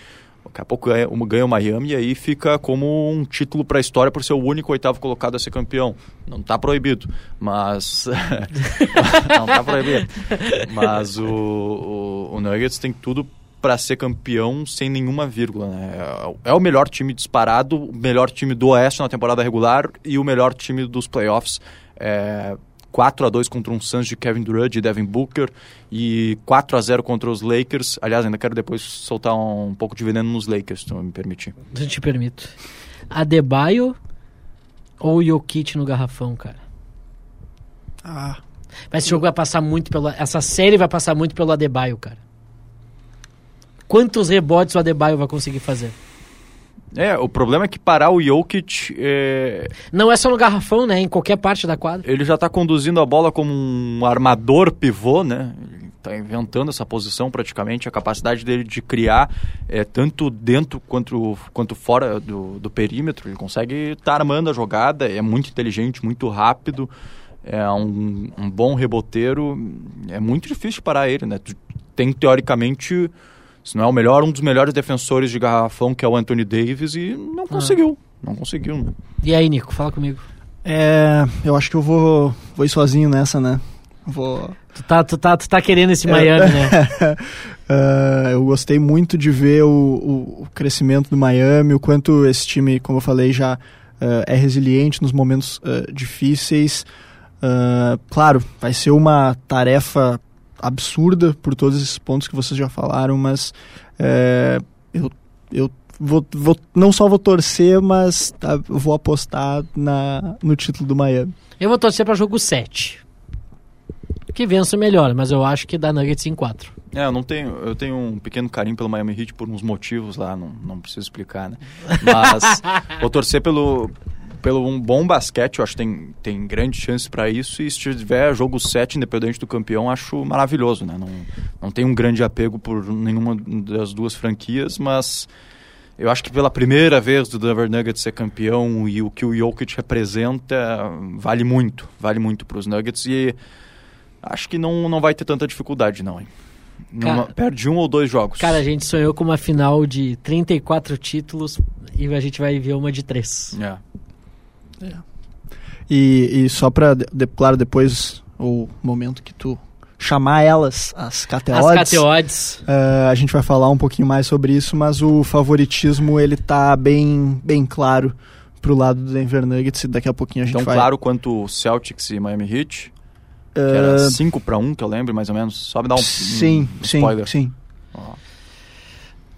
[0.52, 3.82] Daqui a pouco ganha, ganha o Miami e aí fica como um título para a
[3.82, 5.96] história por ser o único oitavo colocado a ser campeão.
[6.28, 7.08] Não está proibido,
[7.40, 8.10] mas.
[9.34, 10.08] não está proibido.
[10.74, 13.26] Mas o, o, o Nuggets tem tudo
[13.62, 15.70] para ser campeão sem nenhuma vírgula.
[15.70, 15.94] Né?
[16.44, 20.24] É, o melhor time disparado, o melhor time do Oeste na temporada regular e o
[20.24, 21.62] melhor time dos playoffs.
[21.96, 22.58] É,
[22.92, 25.50] 4 a 2 contra um Suns de Kevin Durant e Devin Booker
[25.92, 27.98] e 4 a 0 contra os Lakers.
[28.02, 31.56] Aliás, ainda quero depois soltar um, um pouco de veneno nos Lakers, se me permitir.
[31.80, 32.50] Eu te permito.
[33.10, 33.96] Adebayo
[35.00, 36.60] ou Jokic no garrafão, cara?
[38.04, 38.38] Ah.
[38.92, 40.10] Mas esse jogo vai passar muito pelo.
[40.10, 42.18] Essa série vai passar muito pelo Adebayo, cara.
[43.88, 45.92] Quantos rebotes o Adebayo vai conseguir fazer?
[46.96, 48.96] É, o problema é que parar o Jokic.
[48.98, 49.70] É...
[49.92, 51.00] Não é só no garrafão, né?
[51.00, 52.12] Em qualquer parte da quadra.
[52.12, 55.54] Ele já está conduzindo a bola como um armador pivô, né?
[55.98, 57.88] Está inventando essa posição praticamente.
[57.88, 59.30] A capacidade dele de criar,
[59.70, 63.30] é, tanto dentro quanto, quanto fora do, do perímetro.
[63.30, 66.90] Ele consegue estar tá armando a jogada, é muito inteligente, muito rápido.
[67.44, 69.58] É um, um bom reboteiro.
[70.10, 71.38] É muito difícil parar ele, né?
[71.38, 71.56] Tu
[71.96, 73.10] tem teoricamente
[73.64, 76.44] se não é o melhor, um dos melhores defensores de garrafão, que é o Anthony
[76.44, 77.48] Davis, e não ah.
[77.48, 77.98] conseguiu.
[78.00, 78.12] Ah.
[78.24, 78.92] Não conseguiu, né?
[79.24, 80.20] E aí, Nico, fala comigo.
[80.64, 83.60] É, eu acho que eu vou, vou ir sozinho nessa, né?
[84.06, 84.50] Vou...
[84.74, 87.16] Tu tá, tu tá, tu tá querendo esse Miami, é, né?
[87.70, 92.48] uh, eu gostei muito de ver o, o, o, crescimento do Miami, o quanto esse
[92.48, 96.86] time, como eu falei, já uh, é resiliente nos momentos uh, difíceis.
[98.10, 100.20] claro, vai ser uma tarefa
[100.62, 103.54] absurda por todos esses pontos que vocês já falaram, mas
[103.98, 104.60] é,
[104.94, 105.12] eu,
[105.52, 110.96] eu vou, vou, não só vou torcer, mas tá, vou apostar na, no título do
[110.96, 111.34] Miami.
[111.60, 113.00] Eu vou torcer para jogo 7.
[114.34, 116.72] Que vença melhor, mas eu acho que dá Nuggets em 4.
[116.94, 120.18] É, eu não tenho, eu tenho um pequeno carinho pelo Miami Heat por uns motivos
[120.18, 121.58] lá, não, não preciso explicar, né?
[122.04, 122.62] Mas
[123.00, 123.90] vou torcer pelo,
[124.42, 127.62] pelo um bom basquete, eu acho que tem, tem grande chance para isso.
[127.62, 130.96] E se tiver jogo 7, independente do campeão, acho maravilhoso, né?
[130.98, 131.10] Não,
[131.62, 135.28] não tenho um grande apego por nenhuma das duas franquias, mas
[135.98, 139.36] eu acho que pela primeira vez do Denver Nuggets ser campeão e o que o
[139.36, 143.36] Jokic representa vale muito, vale muito para os Nuggets e
[144.22, 146.28] acho que não, não vai ter tanta dificuldade não, hein?
[146.92, 148.40] Numa, cara, perde um ou dois jogos.
[148.40, 151.60] Cara, a gente sonhou com uma final de 34 títulos
[151.96, 153.56] e a gente vai ver uma de três.
[153.62, 153.78] É.
[154.82, 154.94] É.
[155.90, 159.58] E, e só para, de, claro, depois o momento que tu
[160.00, 161.66] chamar elas, as cateodes.
[161.66, 162.60] As cateodes.
[162.62, 166.76] Uh, a gente vai falar um pouquinho mais sobre isso, mas o favoritismo ele tá
[166.76, 168.16] bem, bem claro
[168.62, 170.76] pro lado do Denver Nuggets e daqui a pouquinho a gente Tão vai...
[170.76, 172.92] claro quanto Celtics e Miami Heat?
[173.54, 175.56] Que uh, era 5 para 1, que eu lembro, mais ou menos.
[175.56, 177.28] Só me dá um, sim, um spoiler.
[177.28, 177.52] Sim,
[177.94, 178.02] sim.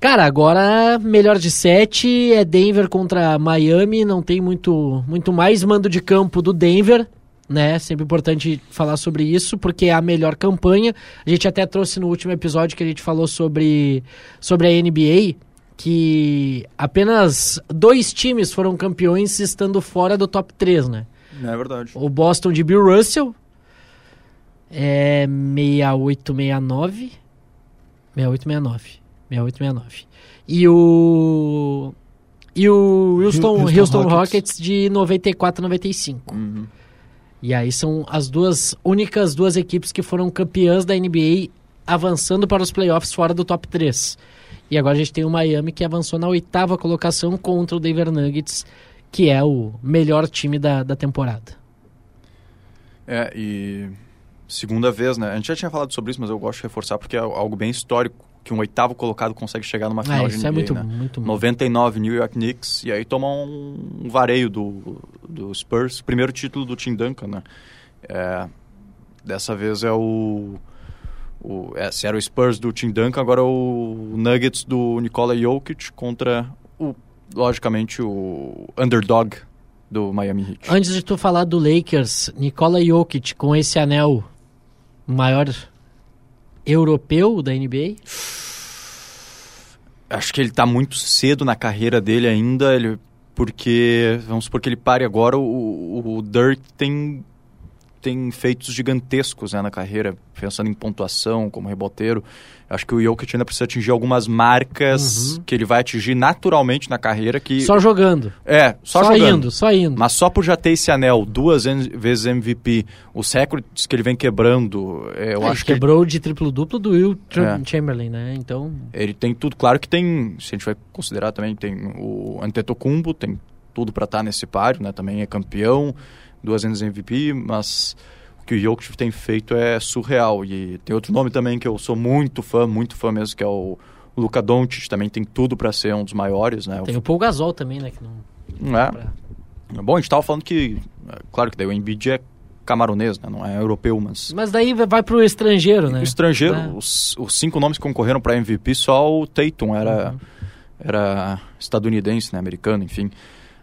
[0.00, 5.90] Cara, agora melhor de sete é Denver contra Miami, não tem muito, muito mais mando
[5.90, 7.06] de campo do Denver,
[7.46, 7.78] né?
[7.78, 10.94] Sempre importante falar sobre isso, porque é a melhor campanha.
[11.26, 14.02] A gente até trouxe no último episódio que a gente falou sobre,
[14.40, 15.36] sobre a NBA,
[15.76, 21.06] que apenas dois times foram campeões estando fora do top 3, né?
[21.44, 21.92] É verdade.
[21.94, 23.34] O Boston de Bill Russell
[24.70, 27.12] é 6869.
[28.14, 28.99] 6869.
[29.30, 30.06] 6869.
[30.46, 31.94] E o.
[32.54, 34.12] E o Houston, Houston, Houston Rockets.
[34.18, 34.60] Rockets.
[34.60, 36.34] de 94 95.
[36.34, 36.66] Uhum.
[37.40, 41.48] E aí são as duas únicas duas equipes que foram campeãs da NBA
[41.86, 44.18] avançando para os playoffs fora do top 3.
[44.70, 48.10] E agora a gente tem o Miami que avançou na oitava colocação contra o Denver
[48.10, 48.66] Nuggets,
[49.10, 51.58] que é o melhor time da, da temporada.
[53.06, 53.88] É, e
[54.46, 55.30] segunda vez, né?
[55.30, 57.56] A gente já tinha falado sobre isso, mas eu gosto de reforçar porque é algo
[57.56, 60.52] bem histórico que um oitavo colocado consegue chegar numa final é, de isso NBA, é
[60.52, 60.82] muito, né?
[60.82, 66.32] muito 99 New York Knicks e aí toma um, um vareio do, do Spurs, primeiro
[66.32, 67.42] título do Tim Duncan, né?
[68.08, 68.48] É,
[69.24, 70.54] dessa vez é o,
[71.40, 75.36] o é, se era o Spurs do Tim Duncan, agora é o Nuggets do Nikola
[75.36, 76.48] Jokic contra
[76.78, 76.94] o
[77.34, 79.36] logicamente o underdog
[79.90, 80.70] do Miami Heat.
[80.70, 84.24] Antes de tu falar do Lakers, Nikola Jokic com esse anel
[85.06, 85.52] maior
[86.66, 87.96] europeu da NBA?
[90.08, 92.98] Acho que ele está muito cedo na carreira dele ainda, ele,
[93.34, 97.24] porque, vamos supor que ele pare agora, o, o Dirk tem,
[98.00, 102.24] tem feitos gigantescos né, na carreira, pensando em pontuação, como reboteiro.
[102.68, 105.42] Acho que o Jokic ainda precisa atingir algumas marcas uhum.
[105.44, 107.40] que ele vai atingir naturalmente na carreira.
[107.40, 108.32] que Só jogando.
[108.46, 109.36] É, só, só jogando.
[109.36, 109.98] indo, só indo.
[109.98, 114.14] Mas só por já ter esse anel, duas vezes MVP, os recordes que ele vem
[114.14, 115.72] quebrando, é, eu é, acho que...
[115.72, 117.60] quebrou de triplo-duplo do Will é.
[117.68, 118.34] Chamberlain, né?
[118.36, 118.72] Então...
[118.92, 123.12] Ele tem tudo, claro que tem, se a gente vai considerar também, tem o Antetokounmpo,
[123.12, 123.36] tem
[123.74, 124.92] tudo para estar tá nesse páreo, né?
[124.92, 125.94] Também é campeão,
[126.42, 127.96] duas vezes MVP, mas
[128.46, 130.44] que o Jokic tem feito é surreal.
[130.44, 133.46] E tem outro nome também que eu sou muito fã, muito fã mesmo, que é
[133.46, 133.78] o
[134.16, 136.82] Luca Doncic, também tem tudo para ser um dos maiores, né?
[136.84, 137.90] Tem o Paul Gasol também, né?
[137.90, 138.10] Que não...
[138.60, 138.90] não é.
[138.90, 139.82] Pra...
[139.82, 142.20] Bom, a gente estava falando que, é, claro que daí o Embiid é
[142.66, 143.28] camaronês, né?
[143.30, 144.32] não é europeu, mas...
[144.32, 146.00] Mas daí vai para o estrangeiro, né?
[146.00, 146.68] O estrangeiro, é.
[146.68, 150.18] os, os, cinco nomes que concorreram para MVP, só o Tatum era, uhum.
[150.78, 152.38] era estadunidense, né?
[152.38, 153.10] americano, enfim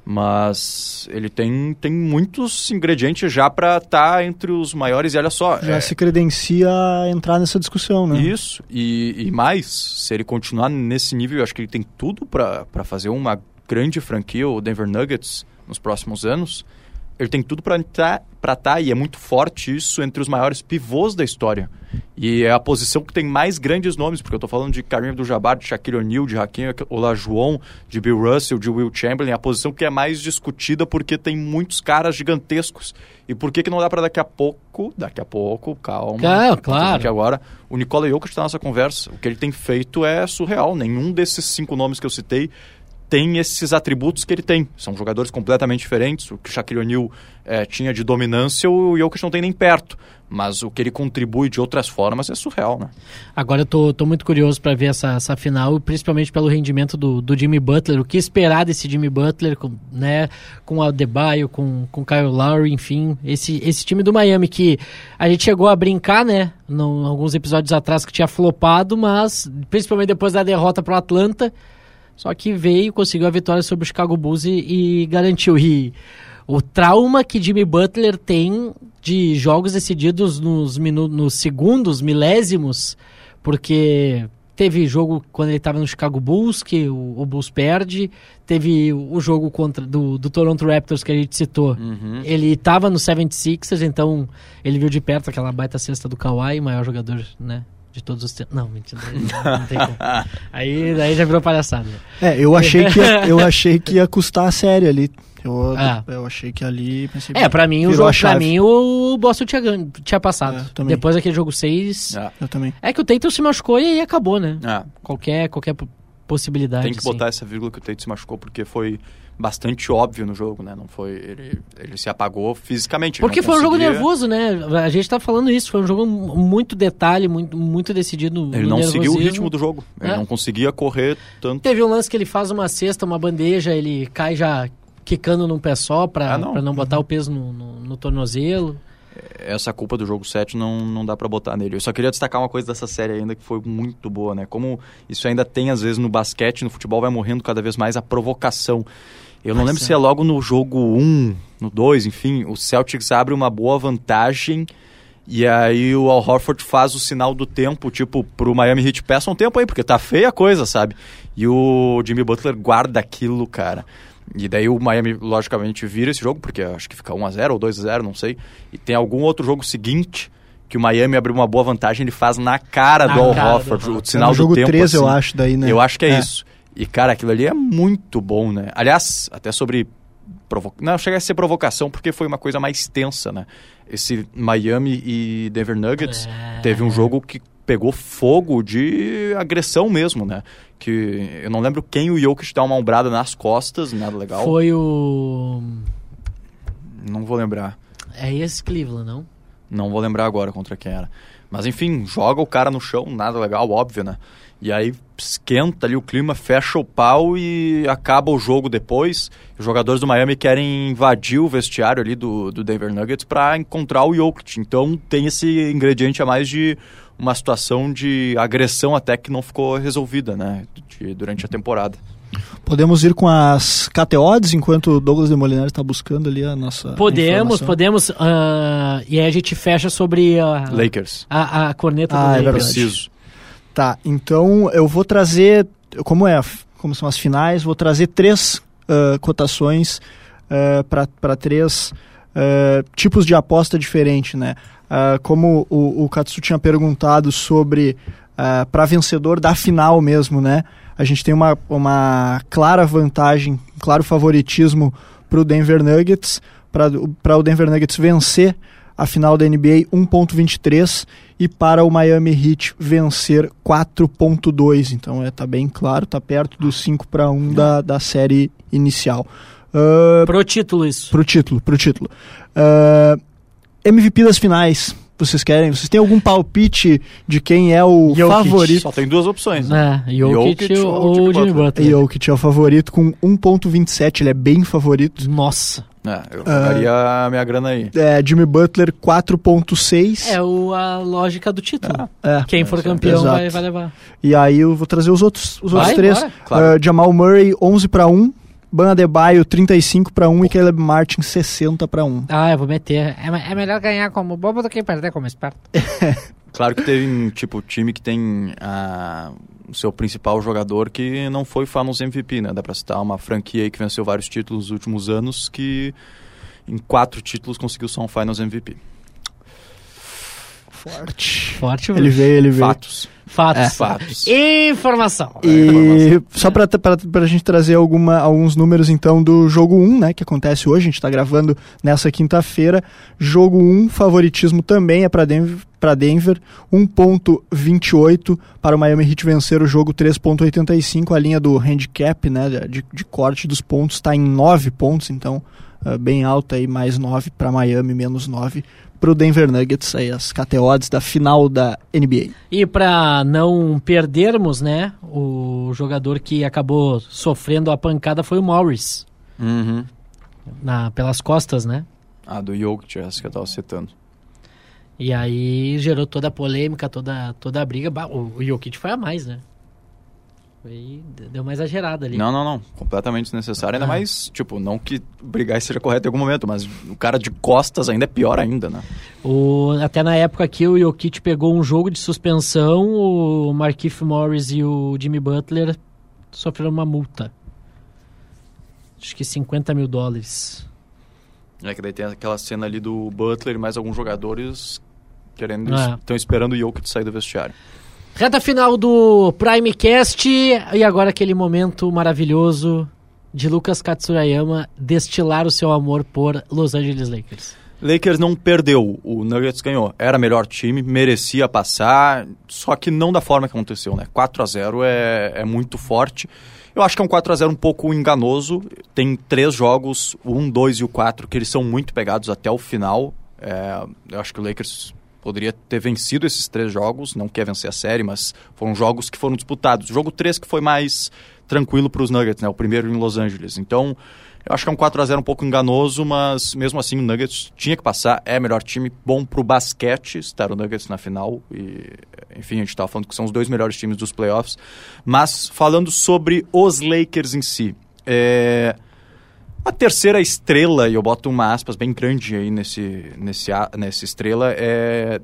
[0.10, 5.13] mas ele tem, tem muitos ingredientes já para estar tá entre os maiores.
[5.13, 5.82] E olha só já é...
[5.82, 8.17] se credencia a entrar nessa discussão né?
[8.17, 8.63] Isso.
[8.70, 12.86] E, e mais se ele continuar nesse nível eu acho que ele tem tudo para
[12.86, 16.63] fazer uma grande franquia o Denver Nuggets nos próximos anos
[17.19, 18.21] ele tem tudo para estar
[18.56, 21.69] tá, e é muito forte isso entre os maiores pivôs da história.
[22.15, 25.10] E é a posição que tem mais grandes nomes, porque eu estou falando de Karim
[25.10, 29.71] Abdul-Jabbar, de Shaquille O'Neal, de Hakim Olajuwon, de Bill Russell, de Will Chamberlain, a posição
[29.71, 32.93] que é mais discutida porque tem muitos caras gigantescos.
[33.27, 36.62] E por que, que não dá para daqui a pouco, daqui a pouco, calma, claro,
[36.62, 37.01] claro.
[37.01, 39.12] que agora, o Nikola Jokic está na nossa conversa.
[39.12, 40.75] O que ele tem feito é surreal.
[40.75, 42.49] Nenhum desses cinco nomes que eu citei
[43.10, 44.67] tem esses atributos que ele tem.
[44.78, 46.30] São jogadores completamente diferentes.
[46.32, 47.12] O que o Shaquille O'Neal
[47.46, 49.98] é, tinha de dominância, o Jokic não tem nem perto.
[50.30, 52.89] Mas o que ele contribui de outras formas é surreal, né?
[53.34, 57.22] Agora eu tô, tô muito curioso para ver essa, essa final, principalmente pelo rendimento do,
[57.22, 58.02] do Jimmy Butler.
[58.02, 60.28] O que esperar desse Jimmy Butler, com, né?
[60.65, 63.17] Com o Adebayo, com, com Kyle Lowry, enfim.
[63.24, 64.78] Esse, esse time do Miami que
[65.17, 66.52] a gente chegou a brincar, né?
[66.70, 71.54] Alguns episódios atrás que tinha flopado, mas principalmente depois da derrota pro Atlanta
[72.17, 75.58] só que veio, conseguiu a vitória sobre o Chicago Bulls e, e garantiu.
[75.58, 75.93] E
[76.47, 82.97] o trauma que Jimmy Butler tem de jogos decididos nos, nos segundos, milésimos,
[83.43, 88.10] porque teve jogo quando ele estava no Chicago Bulls, que o, o, Bulls perde,
[88.47, 91.77] teve o jogo contra do, do Toronto Raptors que a gente citou.
[91.80, 92.21] Uhum.
[92.25, 94.27] Ele estava no 76ers, então
[94.63, 97.63] ele viu de perto aquela baita cesta do Kawhi, maior jogador, né?
[97.98, 98.56] De todos os tempos.
[98.56, 99.02] Não, mentira.
[99.12, 99.98] Não, não tem como.
[100.54, 101.90] Aí daí já virou palhaçada.
[102.22, 105.12] É, eu achei que ia, eu achei que ia custar a série ali.
[105.44, 106.04] Eu, ah.
[106.08, 107.08] eu achei que ali.
[107.08, 109.62] Pensei, é, pra mim, o jogo, pra mim o Boston tinha,
[110.04, 110.70] tinha passado.
[110.80, 112.16] É, Depois daquele jogo 6.
[112.16, 112.32] É.
[112.42, 112.74] Eu também.
[112.82, 114.60] É que o Tatum se machucou e aí acabou, né?
[114.64, 114.84] É.
[115.02, 115.76] Qualquer, qualquer
[116.28, 116.84] possibilidade.
[116.84, 117.10] Tem que assim.
[117.10, 119.00] botar essa vírgula que o Tatum se machucou, porque foi
[119.38, 120.76] bastante óbvio no jogo, né?
[120.76, 123.19] Não foi ele, ele se apagou fisicamente.
[123.21, 123.69] Porque foi conseguia...
[123.69, 124.50] um jogo nervoso, né?
[124.84, 128.50] A gente tá falando isso, foi um jogo muito detalhe, muito, muito decidido.
[128.54, 129.84] Ele não seguiu o ritmo do jogo.
[130.02, 130.17] Ele é.
[130.17, 131.62] não conseguia correr tanto.
[131.62, 134.67] Teve um lance que ele faz uma cesta, uma bandeja, ele cai já
[135.06, 136.54] quicando num pé só para ah, não.
[136.54, 138.76] Pra não botar o peso no, no, no tornozelo
[139.39, 141.76] essa culpa do jogo 7 não, não dá para botar nele.
[141.76, 144.45] Eu só queria destacar uma coisa dessa série ainda que foi muito boa, né?
[144.45, 147.97] Como isso ainda tem, às vezes, no basquete, no futebol, vai morrendo cada vez mais
[147.97, 148.86] a provocação.
[149.43, 153.34] Eu não lembro se é logo no jogo 1, no 2, enfim, o Celtics abre
[153.34, 154.65] uma boa vantagem
[155.28, 159.30] e aí o Al Horford faz o sinal do tempo, tipo, pro Miami Heat, peça
[159.30, 160.95] um tempo aí, porque tá feia a coisa, sabe?
[161.36, 163.86] E o Jimmy Butler guarda aquilo, cara.
[164.36, 168.02] E daí o Miami, logicamente, vira esse jogo, porque acho que fica 1x0 ou 2x0,
[168.02, 168.38] não sei.
[168.71, 170.32] E tem algum outro jogo seguinte
[170.69, 173.89] que o Miami abriu uma boa vantagem, ele faz na cara na do Al Horford,
[173.89, 174.67] o sinal é do jogo tempo.
[174.67, 175.06] jogo 13, assim.
[175.06, 175.71] eu acho, daí, né?
[175.71, 176.45] Eu acho que é, é, isso.
[176.78, 178.70] E, cara, aquilo ali é muito bom, né?
[178.76, 179.88] Aliás, até sobre...
[180.48, 180.74] Provo...
[180.80, 183.48] Não, chega a ser provocação, porque foi uma coisa mais tensa, né?
[183.90, 186.60] Esse Miami e Denver Nuggets é...
[186.62, 190.44] teve um jogo que pegou fogo de agressão mesmo, né?
[190.78, 194.44] Que eu não lembro quem o Jokic dá uma ombrada nas costas, nada legal.
[194.44, 195.63] Foi o...
[197.10, 197.78] Não vou lembrar.
[198.13, 199.26] É esse Cleveland, não?
[199.70, 201.10] Não vou lembrar agora contra quem era.
[201.50, 204.18] Mas enfim, joga o cara no chão, nada legal, óbvio, né?
[204.62, 209.30] E aí esquenta ali o clima, fecha o pau e acaba o jogo depois.
[209.58, 214.06] Os jogadores do Miami querem invadir o vestiário ali do, do Denver Nuggets para encontrar
[214.06, 214.60] o Jokic.
[214.60, 216.78] Então tem esse ingrediente a mais de
[217.17, 221.98] uma situação de agressão até que não ficou resolvida, né, de, durante a temporada.
[222.63, 226.93] Podemos ir com as KTOs enquanto o Douglas de Molinari está buscando ali a nossa.
[226.93, 227.67] Podemos, informação.
[227.67, 228.10] podemos.
[228.10, 230.65] Uh, e aí a gente fecha sobre a.
[230.70, 231.26] Lakers.
[231.30, 232.65] A, a corneta ah, do é Lakers.
[232.65, 233.10] Preciso.
[233.78, 235.68] Tá, então eu vou trazer.
[236.04, 236.42] Como é?
[236.80, 240.02] Como são as finais, vou trazer três uh, cotações
[240.50, 240.84] uh,
[241.20, 241.94] para três
[242.96, 244.56] tipos de aposta diferente, né?
[244.86, 247.96] Uh, como o, o Katsu tinha perguntado sobre
[248.34, 250.63] uh, para vencedor da final mesmo, né?
[250.98, 254.92] A gente tem uma, uma clara vantagem, claro favoritismo
[255.30, 258.56] para o Denver Nuggets, para o Denver Nuggets vencer
[258.98, 261.06] a final da NBA 1.23
[261.39, 264.93] e para o Miami Heat vencer 4.2.
[264.93, 269.26] Então é tá bem claro, tá perto do 5 para 1 da, da série inicial.
[269.73, 271.12] Uh, pro título isso.
[271.12, 272.10] Pro título, pro título.
[272.56, 273.21] Uh,
[273.84, 274.95] MVP das finais.
[275.19, 275.71] Vocês querem?
[275.71, 278.38] Vocês têm algum palpite de quem é o Jokic.
[278.38, 278.82] favorito?
[278.84, 279.67] Só tem duas opções.
[279.67, 280.04] Né?
[280.06, 281.89] É, Jokic, Jokic ou, ou Jimmy Butler.
[281.89, 285.28] Jokic é o favorito com 1.27, ele é bem favorito.
[285.28, 285.84] Nossa.
[286.08, 287.91] É, eu daria uh, a minha grana aí.
[287.96, 290.32] É, Jimmy Butler 4.6.
[290.32, 292.10] É o, a lógica do título.
[292.24, 292.43] É.
[292.48, 293.93] Quem for é, campeão vai, vai, levar.
[294.24, 296.34] E aí eu vou trazer os outros, os vai, outros três.
[296.46, 296.78] Claro.
[296.78, 298.34] Uh, Jamal Murray 11 para 1.
[298.70, 302.26] Ban Adebayo 35 para 1 e Caleb Martin 60 para 1.
[302.28, 303.15] Ah, eu vou meter.
[303.17, 305.58] É, é melhor ganhar como bobo do que perder como esperto.
[306.58, 309.32] claro que teve tipo time que tem a,
[309.70, 312.51] o seu principal jogador que não foi Finals MVP, né?
[312.51, 315.93] Dá para citar uma franquia aí que venceu vários títulos nos últimos anos que
[316.68, 318.76] em quatro títulos conseguiu só um Finals MVP.
[320.70, 321.53] Forte.
[321.53, 322.66] Forte, Ele veio, ele veio.
[322.66, 323.10] Fatos.
[323.26, 323.62] Fatos.
[323.62, 323.70] É.
[323.70, 324.28] Fatos.
[324.28, 325.39] Informação.
[325.43, 330.14] E só pra, pra, pra gente trazer alguma, alguns números então do jogo 1, né,
[330.14, 332.82] que acontece hoje, a gente tá gravando nessa quinta-feira.
[333.20, 336.39] Jogo 1, favoritismo também é pra Denver, pra Denver
[336.71, 342.84] 1.28 para o Miami Heat vencer o jogo 3.85, a linha do handicap, né, de,
[342.93, 345.41] de corte dos pontos está em 9 pontos, então
[345.86, 348.63] uh, bem alta aí, mais 9 para Miami, menos 9
[348.99, 352.32] para o Denver Nuggets, aí as KTOs da final da NBA.
[352.49, 359.05] E para não perdermos, né, o jogador que acabou sofrendo a pancada foi o Morris,
[359.39, 359.86] Uhum.
[360.63, 361.86] na, pelas costas, né?
[362.25, 363.89] Ah, do Jokic, essa que eu tava citando.
[365.00, 367.91] E aí gerou toda a polêmica, toda, toda a briga.
[368.08, 369.39] O, o Jokic foi a mais, né?
[370.64, 372.18] Foi, deu uma exagerada ali.
[372.18, 372.60] Não, não, não.
[372.76, 373.76] Completamente desnecessário.
[373.76, 373.88] Ainda Ah.
[373.88, 377.89] mais, tipo, não que brigar seja correto em algum momento, mas o cara de costas
[377.89, 378.82] ainda é pior ainda, né?
[379.24, 384.50] O, até na época aqui o Jokic pegou um jogo de suspensão, o Markif Morris
[384.52, 385.78] e o Jimmy Butler
[386.32, 387.32] sofreram uma multa.
[389.00, 390.68] Acho que 50 mil dólares.
[391.64, 394.82] É que daí tem aquela cena ali do Butler e mais alguns jogadores
[395.38, 395.96] querendo, É.
[395.96, 397.54] estão esperando o Jokic sair do vestiário.
[398.16, 402.90] Reta final do Primecast e agora aquele momento maravilhoso
[403.34, 407.56] de Lucas Katsurayama destilar o seu amor por Los Angeles Lakers.
[407.80, 409.94] Lakers não perdeu, o Nuggets ganhou.
[410.00, 414.08] Era melhor time, merecia passar, só que não da forma que aconteceu, né?
[414.12, 416.28] 4 a 0 é, é muito forte.
[416.76, 418.64] Eu acho que é um 4 a 0 um pouco enganoso.
[418.96, 422.50] Tem três jogos, o 1, 2 e o 4, que eles são muito pegados até
[422.50, 423.14] o final.
[423.40, 424.92] É, eu acho que o Lakers
[425.28, 429.17] poderia ter vencido esses três jogos, não quer vencer a série, mas foram jogos que
[429.17, 429.89] foram disputados.
[429.89, 431.11] O jogo 3 que foi mais
[431.45, 432.47] tranquilo para os Nuggets, né?
[432.47, 433.57] O primeiro em Los Angeles.
[433.57, 433.97] Então,
[434.45, 437.01] eu acho que é um 4 a 0 um pouco enganoso, mas mesmo assim o
[437.01, 441.41] Nuggets tinha que passar, é melhor time, bom pro basquete estar o Nuggets na final
[441.51, 441.91] e
[442.34, 444.57] enfim, a gente estava falando que são os dois melhores times dos playoffs,
[445.03, 447.75] mas falando sobre os Lakers em si,
[448.05, 448.78] é...
[449.66, 454.53] a terceira estrela, e eu boto uma aspas bem grande aí nesse, nesse, nessa estrela,
[454.58, 455.20] é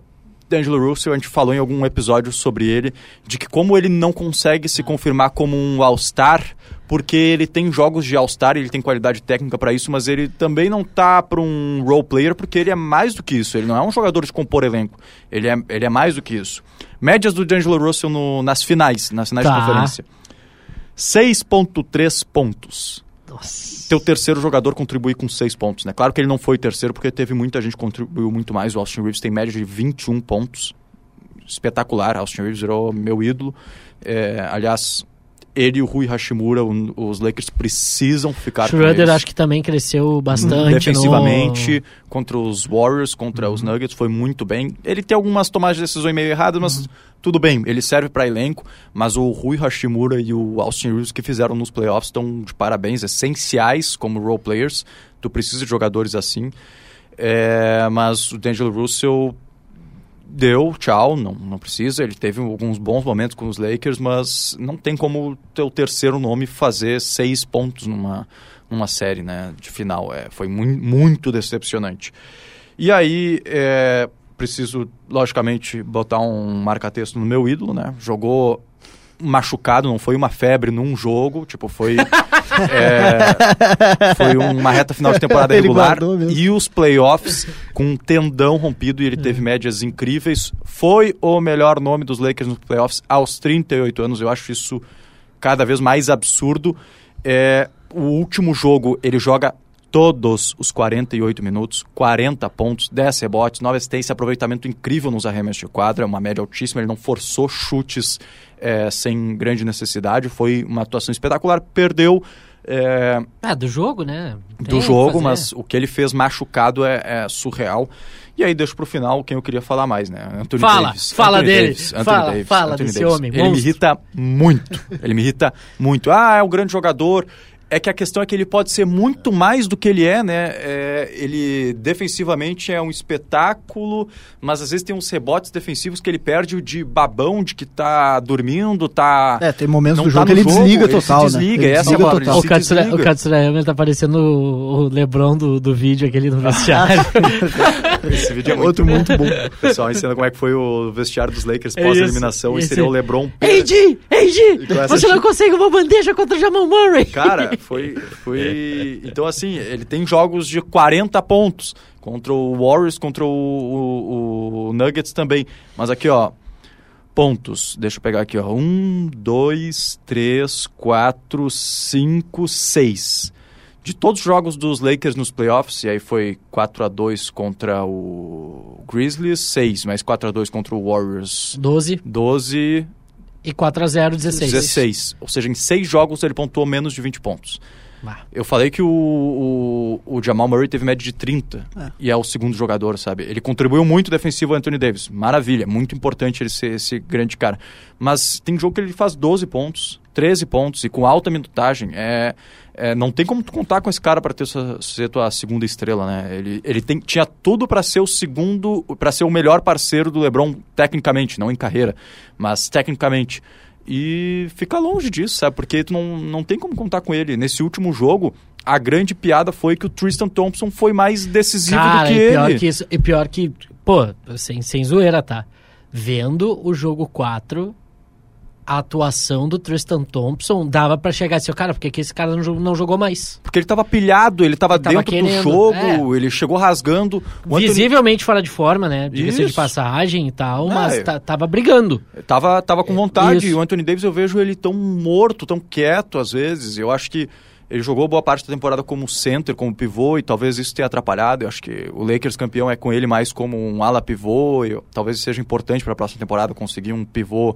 [0.49, 2.93] D'Angelo Russell, a gente falou em algum episódio sobre ele,
[3.25, 6.43] de que como ele não consegue se confirmar como um All-Star,
[6.87, 10.69] porque ele tem jogos de All-Star, ele tem qualidade técnica para isso, mas ele também
[10.69, 13.75] não tá para um role player, porque ele é mais do que isso, ele não
[13.77, 14.99] é um jogador de compor elenco,
[15.31, 16.61] ele é, ele é mais do que isso.
[16.99, 19.59] Médias do D'Angelo Russell no- nas finais, nas finais Tá.
[19.59, 20.05] de conferência.
[20.95, 23.02] 6.3 pontos
[23.33, 23.89] Nossa.
[23.89, 25.93] teu terceiro jogador contribui com seis pontos, né?
[25.93, 28.75] Claro que ele não foi terceiro porque teve muita gente que contribuiu muito mais.
[28.75, 30.73] O Austin Reeves tem média de 21 pontos.
[31.47, 32.17] Espetacular.
[32.17, 33.53] Austin Reeves virou meu ídolo.
[34.03, 35.05] É, aliás,
[35.55, 39.61] ele e o Rui Hashimura, o- os Lakers precisam ficar com Schroeder acho que também
[39.61, 40.73] cresceu bastante.
[40.73, 43.53] Defensivamente, contra os Warriors, contra Uhum.
[43.53, 44.75] os Nuggets, foi muito bem.
[44.83, 46.85] Ele tem algumas tomadas de decisões meio erradas, mas Uhum.
[47.21, 48.65] tudo bem, ele serve para elenco.
[48.93, 53.03] Mas o Rui Hashimura e o Austin Reeves que fizeram nos playoffs estão de parabéns,
[53.03, 54.85] essenciais como role players.
[55.21, 56.51] Tu precisa de jogadores assim.
[57.17, 59.35] É, mas o D'Angelo Russell
[60.33, 62.03] deu, tchau, não, não precisa.
[62.03, 66.47] Ele teve alguns bons momentos com os Lakers, mas não tem como teu terceiro nome
[66.47, 68.27] fazer seis pontos numa,
[68.69, 70.11] numa série né, de final.
[70.13, 72.11] É, foi mu muito decepcionante.
[72.77, 77.93] E aí, é, preciso, logicamente, botar um marca-texto no meu ídolo, né?
[77.99, 78.65] Jogou
[79.21, 81.95] machucado, não foi uma febre num jogo, tipo, foi...
[82.71, 85.97] é, foi uma reta final de temporada regular
[86.29, 90.51] e os playoffs com um tendão rompido e ele teve médias incríveis.
[90.63, 94.21] Foi o melhor nome dos Lakers nos playoffs aos 38 anos.
[94.21, 94.81] Eu acho isso
[95.39, 96.75] cada vez mais absurdo.
[97.23, 99.53] É, o último jogo ele joga
[99.93, 105.67] todos os 48 minutos, 40 pontos, 10 rebotes, 9 assistências, aproveitamento incrível nos arremessos de
[105.67, 108.19] quadra, uma média altíssima, ele não forçou chutes
[108.59, 112.23] é, sem grande necessidade, foi uma atuação espetacular, perdeu
[112.65, 114.35] é, Ah, do jogo, né?
[114.57, 117.87] Tem do jogo, mas o que ele fez machucado é, é surreal.
[118.35, 120.27] E aí deixo pro final quem eu queria falar mais, né?
[120.41, 121.11] Anthony Fala, Davis.
[121.11, 121.67] fala Anthony dele.
[121.67, 123.15] Davis, Anthony Fala, Davis, fala Anthony desse Davis.
[123.15, 123.63] homem, Ele me monstro.
[123.69, 124.81] irrita muito.
[125.03, 126.09] ele me irrita muito.
[126.09, 127.27] Ah, é um grande jogador.
[127.73, 130.21] É que a questão é que ele pode ser muito mais do que ele é,
[130.21, 130.51] né?
[130.55, 134.07] É, ele defensivamente é um espetáculo,
[134.39, 138.19] mas às vezes tem uns rebotes defensivos que ele perde de babão, de que tá
[138.19, 139.39] dormindo, tá.
[139.41, 141.25] É, tem momentos Não do tá jogo no que ele jogo, desliga ele se total,
[141.25, 141.67] desliga, né?
[141.69, 142.39] Ele essa é a desliga palavra, total.
[142.39, 142.95] O desliga.
[142.95, 147.03] o Katsurayama tá parecendo o, o Lebron do, do vídeo aquele no vestiário.
[148.11, 149.25] Esse vídeo é muito Outro muito bom.
[149.25, 152.69] O pessoal ensina como é que foi o vestiário dos Lakers É pós-eliminação e isso,
[152.69, 153.29] seria esse- o LeBron.
[153.39, 157.05] Com essa Você não consegue uma bandeja contra o Jamal Murray!
[157.05, 159.01] Cara, foi, foi...
[159.03, 164.73] Então, assim, ele tem jogos de 40 pontos contra o Warriors, contra o, o, o
[164.73, 165.45] Nuggets também.
[165.77, 166.31] Mas aqui, ó,
[167.15, 167.75] pontos.
[167.79, 168.51] Deixa eu pegar aqui, ó.
[168.53, 173.32] Um, dois, três, quatro, cinco, seis.
[173.83, 177.83] De todos os jogos dos Lakers nos playoffs, e aí foi 4 a 2 contra
[177.83, 182.87] o Grizzlies, 6, mas 4 a 2 contra o Warriors, 12 12,
[183.43, 184.51] e 4 a 0 16.
[184.51, 185.15] 16.
[185.19, 187.59] Ou seja, em 6 jogos ele pontuou menos de 20 pontos.
[188.01, 188.19] Bah.
[188.33, 188.87] Eu falei que o,
[190.05, 191.91] o, o Jamal Murray teve média de 30 É.
[191.97, 193.23] e é o segundo jogador, sabe?
[193.23, 195.07] Ele contribuiu muito defensivo ao Anthony Davis.
[195.07, 197.57] Maravilha, muito importante ele ser esse grande cara.
[197.97, 201.91] Mas tem jogo que ele faz 12 pontos, 13 pontos e com alta minutagem.
[201.93, 202.35] É,
[202.75, 205.65] é, não tem como tu contar com esse cara para ter sua, ser tua segunda
[205.65, 206.35] estrela, né?
[206.35, 210.19] Ele, ele tem, tinha tudo para ser o segundo, para ser o melhor parceiro do
[210.19, 211.95] LeBron tecnicamente, não em carreira,
[212.37, 213.41] mas tecnicamente.
[213.87, 215.55] E fica longe disso, sabe?
[215.55, 217.37] Porque tu não, não tem como contar com ele.
[217.37, 218.33] Nesse último jogo,
[218.65, 222.29] a grande piada foi que o Tristan Thompson foi mais decisivo Cara, do que e
[222.29, 222.59] pior ele.
[222.59, 223.51] que isso, e pior que,
[223.83, 224.07] pô,
[224.37, 225.45] sem, sem zoeira, tá?
[225.91, 227.75] Vendo o jogo 4,
[228.65, 232.41] a atuação do Tristan Thompson dava pra chegar assim, cara, por que esse cara não,
[232.43, 233.39] jogou- não jogou mais?
[233.43, 236.17] Porque ele tava pilhado, ele tava Ele tava dentro querendo, do jogo, é.
[236.17, 237.17] ele chegou rasgando.
[237.45, 239.09] O Anthony Visivelmente fora de forma, né?
[239.09, 242.01] Diga-se de passagem e tal, mas é- ta- tava brigando.
[242.25, 243.37] Tava, tava com vontade.
[243.37, 243.47] Isso.
[243.47, 246.77] E o Anthony Davis eu vejo ele tão morto, tão quieto às vezes.
[246.77, 247.27] Eu acho que
[247.69, 251.43] ele jogou boa parte da temporada como center, como pivô, e talvez isso tenha atrapalhado.
[251.43, 254.63] Eu acho que o Lakers campeão é com ele mais como um ala pivô.
[254.63, 257.55] E talvez seja importante para a próxima temporada conseguir um pivô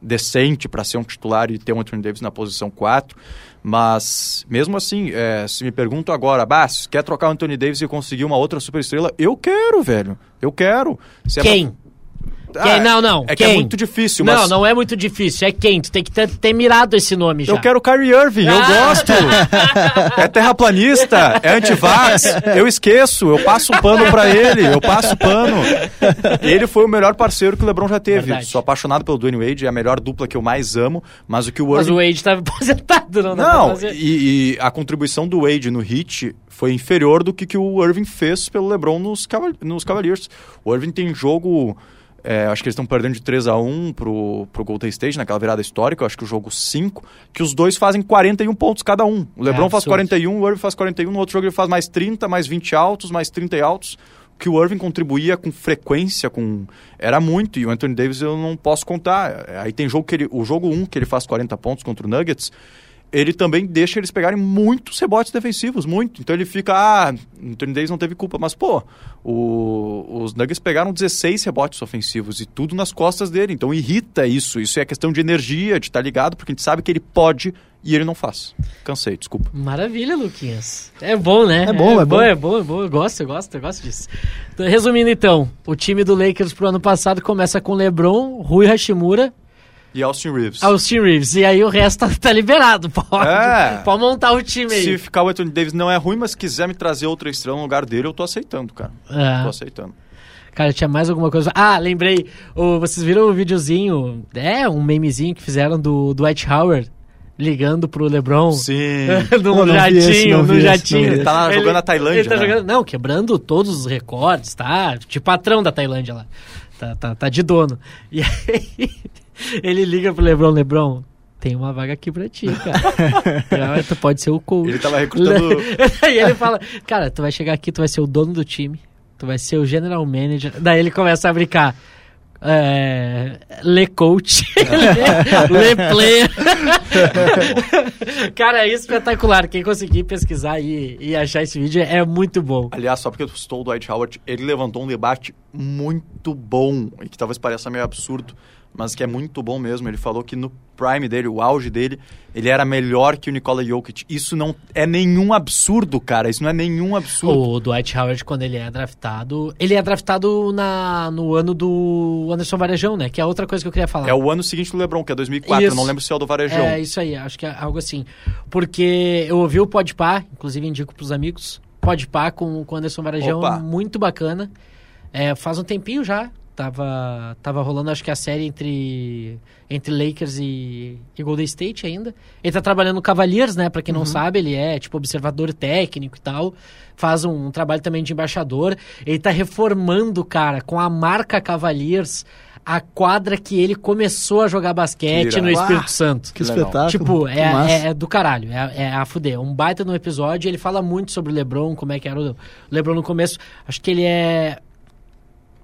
[0.00, 3.16] decente para ser um titular e ter um Anthony Davis na posição 4.
[3.62, 7.88] Mas, mesmo assim, é, se me perguntam agora, Bass, quer trocar o Anthony Davis e
[7.88, 9.12] conseguir uma outra superestrela?
[9.18, 10.18] Eu quero, velho.
[10.40, 10.98] Eu quero.
[11.26, 11.52] Se é pra-
[12.52, 12.72] Quem?
[12.72, 12.80] Ah?
[12.80, 13.24] Não, não.
[13.28, 13.52] É que quem?
[13.52, 14.50] é muito difícil, Não, mas...
[14.50, 15.46] não é muito difícil.
[15.46, 15.80] É quem?
[15.80, 17.52] Tu tem que ter, ter mirado esse nome já.
[17.52, 18.86] Eu quero o Kyrie Irving, eu Ah!
[18.88, 19.12] gosto.
[20.16, 22.24] É terraplanista, é antivax.
[22.56, 25.56] Eu esqueço, eu passo pano pra ele, eu passo pano.
[26.42, 28.26] Ele foi o melhor parceiro que o LeBron já teve.
[28.26, 28.46] Verdade.
[28.46, 31.52] Sou apaixonado pelo Dwayne Wade, é a melhor dupla que eu mais amo, mas o
[31.52, 31.92] que o Mas Irving...
[31.92, 33.92] o Wade tava aposentado, não Não, fazer.
[33.94, 38.04] e, e a contribuição do Wade no Heat foi inferior do que, que o Irving
[38.04, 40.28] fez pelo LeBron nos, Caval nos Cavaliers.
[40.64, 41.76] O Irving tem jogo...
[42.30, 45.38] é, acho que eles estão perdendo de 3 a 1 pro, pro Golden State naquela
[45.38, 47.02] virada histórica, acho que o jogo 5,
[47.32, 49.26] que os dois fazem 41 pontos cada um.
[49.34, 49.94] O LeBron É, faz absurdo.
[49.94, 53.10] 41, o Irving faz 41, no outro jogo ele faz mais 30, mais 20 altos,
[53.10, 53.96] mais 30 e altos.
[54.38, 56.66] Que o Irving contribuía com frequência, com
[56.98, 59.48] era muito, e o Anthony Davis eu não posso contar.
[59.62, 62.10] Aí tem jogo que ele, o jogo 1 que ele faz 40 pontos contra o
[62.10, 62.52] Nuggets,
[63.12, 66.20] ele também deixa eles pegarem muitos rebotes defensivos, muito.
[66.20, 68.82] Então ele fica, ah, o Anthony Davis não teve culpa, mas pô,
[69.24, 73.52] o- os Nuggets pegaram 16 rebotes ofensivos e tudo nas costas dele.
[73.52, 76.82] Então irrita isso, isso é questão de energia, de estar ligado, porque a gente sabe
[76.82, 77.52] que ele pode
[77.84, 78.54] e ele não faz.
[78.84, 79.50] Cansei, desculpa.
[79.54, 80.92] Maravilha, Luquinhas.
[81.00, 81.64] É bom, né?
[81.68, 82.20] É bom, é bom.
[82.20, 82.82] É bom, é bom.
[82.82, 84.08] Eu gosto, eu gosto, eu gosto disso.
[84.52, 89.32] Então, resumindo então, o time do Lakers pro ano passado começa com LeBron, Rui Hashimura,
[89.94, 90.62] E Austin Reeves.
[90.62, 91.34] Austin Reeves.
[91.34, 92.90] E aí o resto tá, tá liberado.
[92.90, 93.80] Pode, É.
[93.84, 94.82] pode montar o time aí.
[94.84, 97.56] Se ficar o Anthony Davis não é ruim, mas se quiser me trazer outra estrela
[97.56, 98.92] no lugar dele, eu tô aceitando, cara.
[99.10, 99.42] É.
[99.42, 99.94] Tô aceitando.
[100.54, 101.50] Cara, tinha mais alguma coisa.
[101.54, 102.26] Ah, lembrei.
[102.54, 104.26] O, vocês viram o videozinho?
[104.34, 106.90] É, um memezinho que fizeram do Dwight Howard
[107.38, 108.50] ligando pro LeBron.
[108.52, 109.06] Sim.
[109.42, 111.12] no Não, esse, jatinho, no esse, não jatinho.
[111.12, 112.40] Ele tá jogando na Tailândia, Ele tá né?
[112.46, 114.98] jogando, não, quebrando todos os recordes, tá?
[114.98, 116.26] Tipo patrão da Tailândia lá.
[116.78, 117.78] Tá, tá, tá de dono.
[118.10, 118.90] E aí
[119.62, 121.04] ele liga pro Lebron, Lebron,
[121.40, 123.82] tem uma vaga aqui pra ti, cara.
[123.86, 124.68] Tu pode ser o coach.
[124.68, 125.60] Ele tava recrutando.
[126.02, 128.80] e ele fala, cara, tu vai chegar aqui, tu vai ser o dono do time,
[129.16, 130.52] tu vai ser o general manager.
[130.60, 131.76] Daí ele começa a brincar.
[132.40, 136.30] É, le coach, le, le player.
[138.32, 139.48] Cara, é espetacular.
[139.48, 142.68] Quem conseguir pesquisar e, e achar esse vídeo é muito bom.
[142.70, 147.08] Aliás, só porque tu citou o Dwight Howard, ele levantou um debate muito bom, e
[147.08, 148.34] que talvez pareça meio absurdo,
[148.78, 149.88] mas que é muito bom mesmo.
[149.88, 151.98] Ele falou que no prime dele, o auge dele,
[152.32, 154.04] ele era melhor que o Nikola Jokic.
[154.08, 156.30] Isso não é nenhum absurdo, cara.
[156.30, 157.36] Isso não é nenhum absurdo.
[157.36, 162.56] O Dwight Howard, quando ele é draftado, ele é draftado na, no ano do Anderson
[162.56, 163.08] Varejão, né?
[163.08, 164.08] Que é outra coisa que eu queria falar.
[164.08, 165.66] É o ano seguinte do LeBron, que é 2004.
[165.66, 165.74] Isso.
[165.74, 166.60] Eu não lembro se é o do Varejão.
[166.60, 168.04] É isso aí, acho que é algo assim.
[168.48, 173.58] Porque eu ouvi o Podpah, inclusive indico pros amigos, Podpah com o Anderson Varejão, Opa.
[173.58, 174.48] muito bacana.
[175.12, 179.38] É, faz um tempinho já, tava, tava rolando acho que a série entre,
[179.70, 182.12] entre Lakers e, e Golden State ainda.
[182.42, 186.16] Ele tá trabalhando no Cavaliers, né, pra quem não sabe, ele é tipo observador técnico
[186.16, 186.52] e tal.
[186.96, 188.76] Faz um, um trabalho também de embaixador.
[189.06, 192.26] Ele tá reformando, cara, com a marca Cavaliers
[192.66, 195.48] a quadra que ele começou a jogar basquete Que no.
[195.48, 196.34] Espírito Santo.
[196.34, 196.90] Que espetáculo.
[196.90, 199.40] Tipo, é, é, é do caralho, é, é a fuder.
[199.40, 202.36] Um baita no episódio, ele fala muito sobre o LeBron, como é que era o
[202.70, 203.38] LeBron no começo.
[203.66, 204.58] Acho que ele é.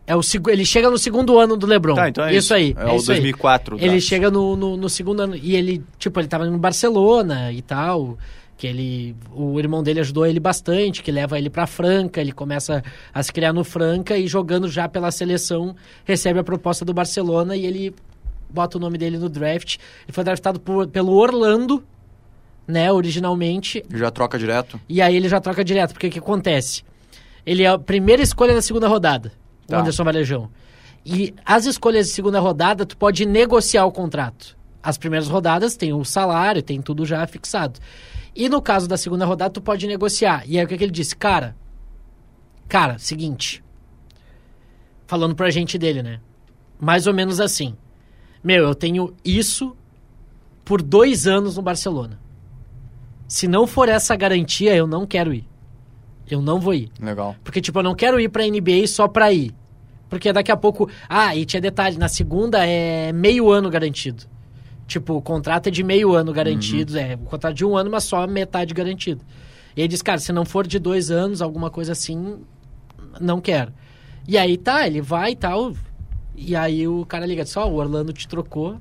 [0.07, 1.95] É o, ele chega no segundo ano do LeBron.
[1.95, 2.53] Tá, então é isso.
[2.55, 2.75] aí.
[2.77, 3.19] É, o isso aí.
[3.19, 3.77] 2004.
[3.77, 4.03] Ele draft.
[4.07, 8.19] chega no, no, no segundo ano e ele, tipo, ele tava no Barcelona e tal,
[8.57, 12.83] que ele, o irmão dele ajudou ele bastante, que leva ele pra Franca, ele começa
[13.13, 15.75] a se criar no Franca e jogando já pela seleção,
[16.05, 17.95] recebe a proposta do Barcelona e ele
[18.51, 19.77] bota o nome dele no draft.
[20.07, 21.83] Ele foi draftado por- pelo Orlando,
[22.69, 24.79] né, originalmente, Já troca direto.
[24.89, 26.83] e aí ele já troca direto, porque o que acontece?
[27.45, 29.33] Ele é a primeira escolha da segunda rodada,
[29.67, 29.77] Tá.
[29.77, 30.51] o Anderson Varejão.
[31.05, 34.57] E as escolhas de segunda rodada, tu pode negociar o contrato.
[34.83, 37.81] As primeiras rodadas tem o salário, tem tudo já fixado.
[38.35, 40.45] E no caso da segunda rodada, tu pode negociar.
[40.47, 41.15] E aí o que, que ele disse?
[41.15, 41.55] Cara,
[42.69, 43.62] cara, seguinte.
[45.07, 46.21] Falando pra gente dele, né?
[46.81, 47.77] Mais ou menos assim.
[48.43, 49.77] Meu, eu tenho isso
[50.65, 52.19] por dois anos no Barcelona.
[53.29, 55.47] Se não for essa garantia, eu não quero ir.
[56.31, 56.91] Eu não vou ir.
[57.01, 57.37] Legal.
[57.45, 59.55] Porque, tipo, eu não quero ir pra NBA só pra ir.
[60.09, 60.89] Porque daqui a pouco.
[61.09, 64.25] Ah, e tinha detalhe: na segunda é meio ano garantido.
[64.87, 66.99] Tipo, o contrato é de meio ano garantido.
[66.99, 69.22] É, o contrato de um ano, mas só metade garantido.
[69.77, 72.39] E ele diz, cara, se não for de dois anos, alguma coisa assim,
[73.20, 73.72] não quero.
[74.27, 75.72] E aí tá, ele vai e tal.
[76.37, 78.79] E aí o cara liga, diz, ó, o Orlando te trocou,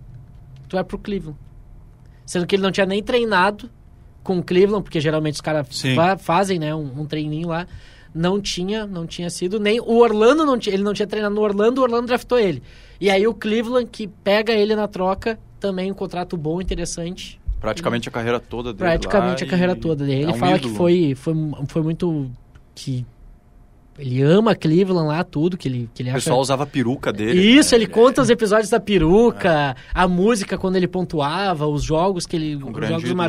[0.68, 1.40] tu é pro Cleveland.
[2.26, 3.70] Sendo que ele não tinha nem treinado
[4.24, 7.68] com o Cleveland, porque geralmente os caras fa- fazem, né, um, um treininho lá.
[8.16, 11.42] Não tinha, não tinha sido nem o Orlando não tinha, ele não tinha treinado no
[11.42, 12.62] Orlando, o Orlando draftou ele.
[13.02, 17.42] E aí o Cleveland que pega ele na troca, também um contrato bom, interessante.
[17.60, 18.78] Praticamente a carreira toda dele.
[18.92, 20.20] Praticamente lá a carreira e toda dele.
[20.20, 20.72] é Ele um fala ídolo.
[20.74, 21.34] que foi, foi,
[21.68, 22.30] foi muito
[22.76, 23.04] que
[23.98, 27.12] ele ama Cleveland lá tudo, que ele que ele O acha pessoal usava a peruca
[27.12, 27.40] dele.
[27.42, 27.78] isso, né?
[27.82, 32.56] ele conta os episódios da peruca, a música quando ele pontuava, os jogos que ele.
[32.58, 33.28] os Um grande jogos ídolo lá.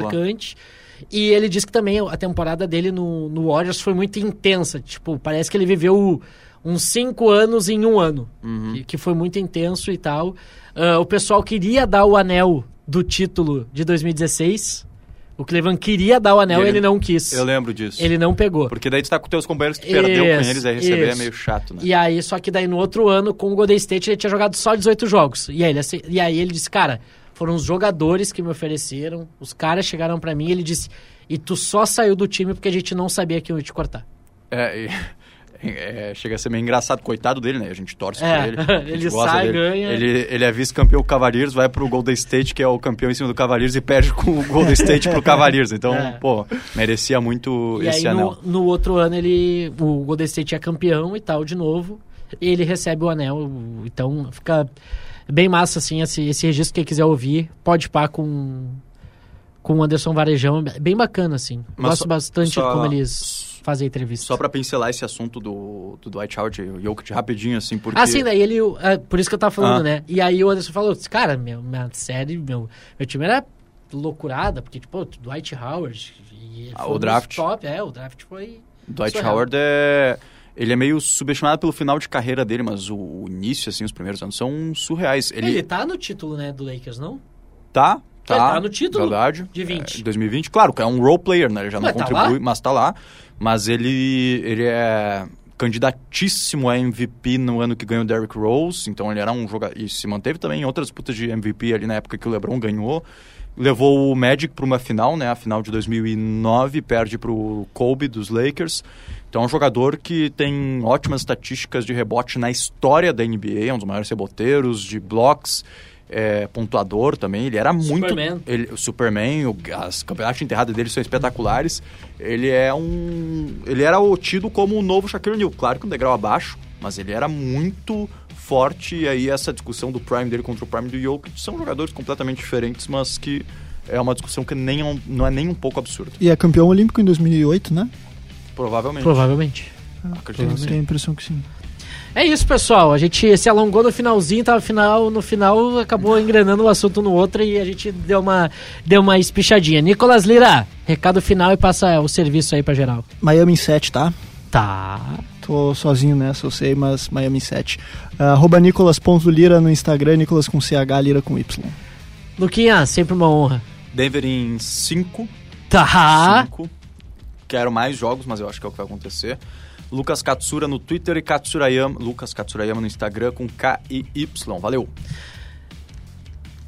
[1.11, 4.81] E ele diz que também a temporada dele no, no Warriors foi muito intensa.
[4.81, 6.21] Tipo, parece que ele viveu
[6.65, 8.29] uns cinco anos em um ano.
[8.43, 8.73] Uhum.
[8.75, 10.35] Que, que foi muito intenso e tal.
[10.75, 14.87] Ah, o pessoal queria dar o anel do título de 2016.
[15.37, 17.33] O Cleveland queria dar o anel E ele- ele, não quis.
[17.33, 18.01] Eu lembro disso.
[18.03, 18.69] Ele não pegou.
[18.69, 21.09] Porque daí tu tá com teus companheiros que tu perdeu com eles, aí receber é
[21.09, 21.19] isso.
[21.19, 21.81] meio chato, né?
[21.83, 24.55] E aí, só que daí no outro ano, com o Golden State, ele tinha jogado
[24.55, 25.49] só 18 jogos.
[25.49, 27.01] E aí ele, e aí ele disse, cara,
[27.35, 30.89] foram os jogadores que me ofereceram, os caras chegaram pra mim e ele disse,
[31.29, 33.73] e tu só saiu do time porque a gente não sabia que eu ia te
[33.73, 34.07] cortar.
[34.51, 34.89] É,
[35.63, 37.69] é, chega a ser meio engraçado, coitado dele, né?
[37.71, 38.91] A gente torce É, pra ele.
[38.93, 39.59] ele sai, dele.
[39.59, 39.89] ganha.
[39.93, 43.11] Ele, ele é vice-campeão com o Cavaliers, vai pro Golden State, que é o campeão
[43.11, 45.73] em cima do Cavaliers, e perde com o Golden State pro Cavaliers.
[45.75, 46.13] Então, É.
[46.13, 48.39] pô, merecia muito e esse aí anel.
[48.45, 51.99] no, no outro ano ele, o Golden State é campeão e tal de novo,
[52.41, 53.51] e ele recebe o anel.
[53.87, 54.69] Então fica
[55.31, 58.69] bem massa assim esse, esse registro, quem quiser ouvir, pode pá com
[59.63, 61.65] com o Anderson Varejão, bem bacana assim.
[61.77, 64.27] Mas Gosto só- bastante só- como eles fazem a entrevista.
[64.27, 67.99] Só pra pincelar esse assunto do, do Dwight Howard e o Jokic rapidinho, assim, porque...
[67.99, 68.59] Ah, sim, daí ele.
[68.81, 69.83] é, por isso que eu tava falando, Ah.
[69.83, 70.05] né?
[70.07, 72.69] E aí o Anderson falou: cara, meu, minha série, meu,
[72.99, 73.43] meu time era
[73.91, 76.15] loucurada, porque, tipo, Dwight Howard.
[76.43, 77.35] E Ah, foi o draft.
[77.35, 78.61] Top, é, o draft foi.
[78.87, 79.33] Dwight surreal.
[79.35, 80.19] Howard é...
[80.57, 83.91] Ele é meio subestimado pelo final de carreira dele, mas o, o início, assim, os
[83.93, 85.33] primeiros anos são surreais.
[85.35, 87.21] Ele, Ele, tá no título, né, do Lakers, não?
[87.73, 88.35] tá, tá.
[88.35, 89.49] Ele tá no título Verdade.
[89.53, 90.01] de 20.
[90.01, 90.51] É, 2020.
[90.51, 91.63] Claro, é um role player, né?
[91.63, 92.41] Ele já não Mas tá contribui, lá?
[92.41, 92.95] mas tá lá.
[93.39, 95.27] Mas ele, ele é
[95.59, 98.89] candidatíssimo a MVP no ano que ganhou o Derrick Rose.
[98.89, 99.77] Então ele era um jogador...
[99.77, 102.59] E se manteve também em outras disputas de MVP ali na época que o LeBron
[102.61, 103.05] ganhou.
[103.57, 105.29] Levou o Magic para uma final, né?
[105.29, 108.83] A final de 2009, perde para o Kobe dos Lakers.
[109.35, 113.75] Então é um jogador que tem ótimas estatísticas de rebote na história da NBA, é
[113.75, 115.65] um dos maiores reboteiros, de blocos,
[116.09, 117.47] é, pontuador também.
[117.47, 118.09] Ele era muito.
[118.11, 118.41] Superman.
[118.47, 121.83] Ele, o Superman, o, as campeonatos de enterrada dele são espetaculares.
[122.21, 123.57] Ele é um.
[123.67, 126.97] Ele era o tido como o novo Shaquille O'Neal, claro que um degrau abaixo, mas
[126.97, 128.95] ele era muito forte.
[128.95, 132.37] E aí essa discussão do prime dele contra o prime do Jokic são jogadores completamente
[132.37, 133.45] diferentes, mas que
[133.89, 136.13] é uma discussão que nem, é um- não é nem um pouco absurda.
[136.21, 137.91] E é campeão olímpico em 2008, né?
[138.55, 139.03] Provavelmente.
[139.03, 139.73] Provavelmente.
[140.13, 140.67] Acredito que sim.
[140.67, 141.43] Tenho a impressão que sim.
[142.15, 142.93] É isso, pessoal.
[142.93, 147.13] A gente se alongou no finalzinho, tava final, no final acabou engrenando um assunto no
[147.13, 148.51] outro e a gente deu uma,
[148.87, 149.81] deu uma espichadinha.
[149.81, 153.05] Nicolas Lira, recado final e passa o serviço aí pra geral.
[153.21, 154.13] Miami em 7, tá?
[154.49, 155.01] Tá.
[155.41, 157.81] Tô sozinho nessa, eu sei, mas Miami em 7.
[158.17, 161.65] Ah, arroba Nicolas.lira no Instagram, Nicolas com CH, Lira com Y.
[162.39, 163.61] Luquinha, sempre uma honra.
[163.93, 165.29] Denver em 5.
[165.69, 166.45] Tá.
[166.45, 166.71] 5.
[167.55, 169.39] Quero mais jogos, mas eu acho que é o que vai acontecer.
[169.93, 174.59] Lucas Katsura no Twitter e Katsurayama, Lucas Katsurayama no Instagram com K e Y.
[174.59, 174.89] Valeu.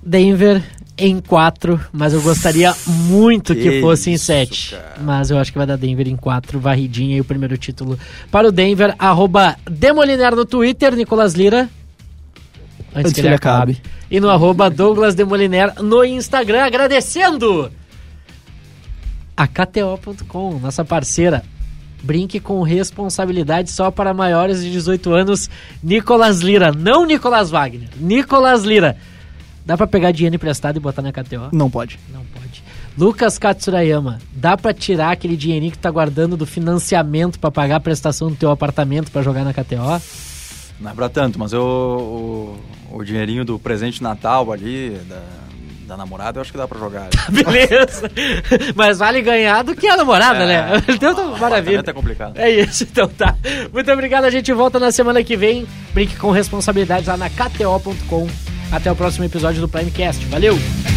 [0.00, 0.62] Denver
[0.96, 4.76] em 4, mas eu gostaria muito que, Que fosse em isso, 7.
[4.76, 4.94] cara.
[5.00, 7.98] Mas eu acho que vai dar Denver em 4, varridinha e o primeiro título
[8.30, 8.94] para o Denver.
[8.96, 11.68] Arroba Demoliner no Twitter, Nicolas Lira.
[12.94, 13.82] Antes, que ele acabe.
[14.08, 17.72] E no arroba Douglas Demoliner no Instagram, agradecendo
[19.36, 21.42] a KTO.com, nossa parceira.
[22.02, 25.50] Brinque com responsabilidade só para maiores de 18 anos.
[25.82, 27.88] Nicolas Lira, não Nicolas Wagner.
[27.96, 28.96] Nicolas Lira.
[29.64, 31.48] Dá pra pegar dinheiro emprestado e botar na KTO?
[31.52, 31.98] Não pode.
[32.12, 32.62] Não pode.
[32.96, 37.80] Lucas Katsurayama, dá pra tirar aquele dinheirinho que tá guardando do financiamento pra pagar a
[37.80, 40.00] prestação do teu apartamento pra jogar na KTO?
[40.80, 42.58] Não é pra tanto, mas eu, o,
[42.96, 45.22] o dinheirinho do presente Natal ali, da,
[45.86, 47.08] da namorada, eu acho que dá pra jogar.
[47.30, 48.10] Beleza.
[48.74, 50.82] Mas vale ganhar do que a namorada, É, né?
[50.88, 51.82] Então tá maravilha.
[51.86, 52.36] É complicado.
[52.38, 53.34] É isso, então tá.
[53.72, 55.66] Muito obrigado, a gente volta na semana que vem.
[55.94, 58.26] Brinque com responsabilidade lá na KTO.com.
[58.72, 60.24] Até o próximo episódio do Primecast.
[60.26, 60.95] Valeu!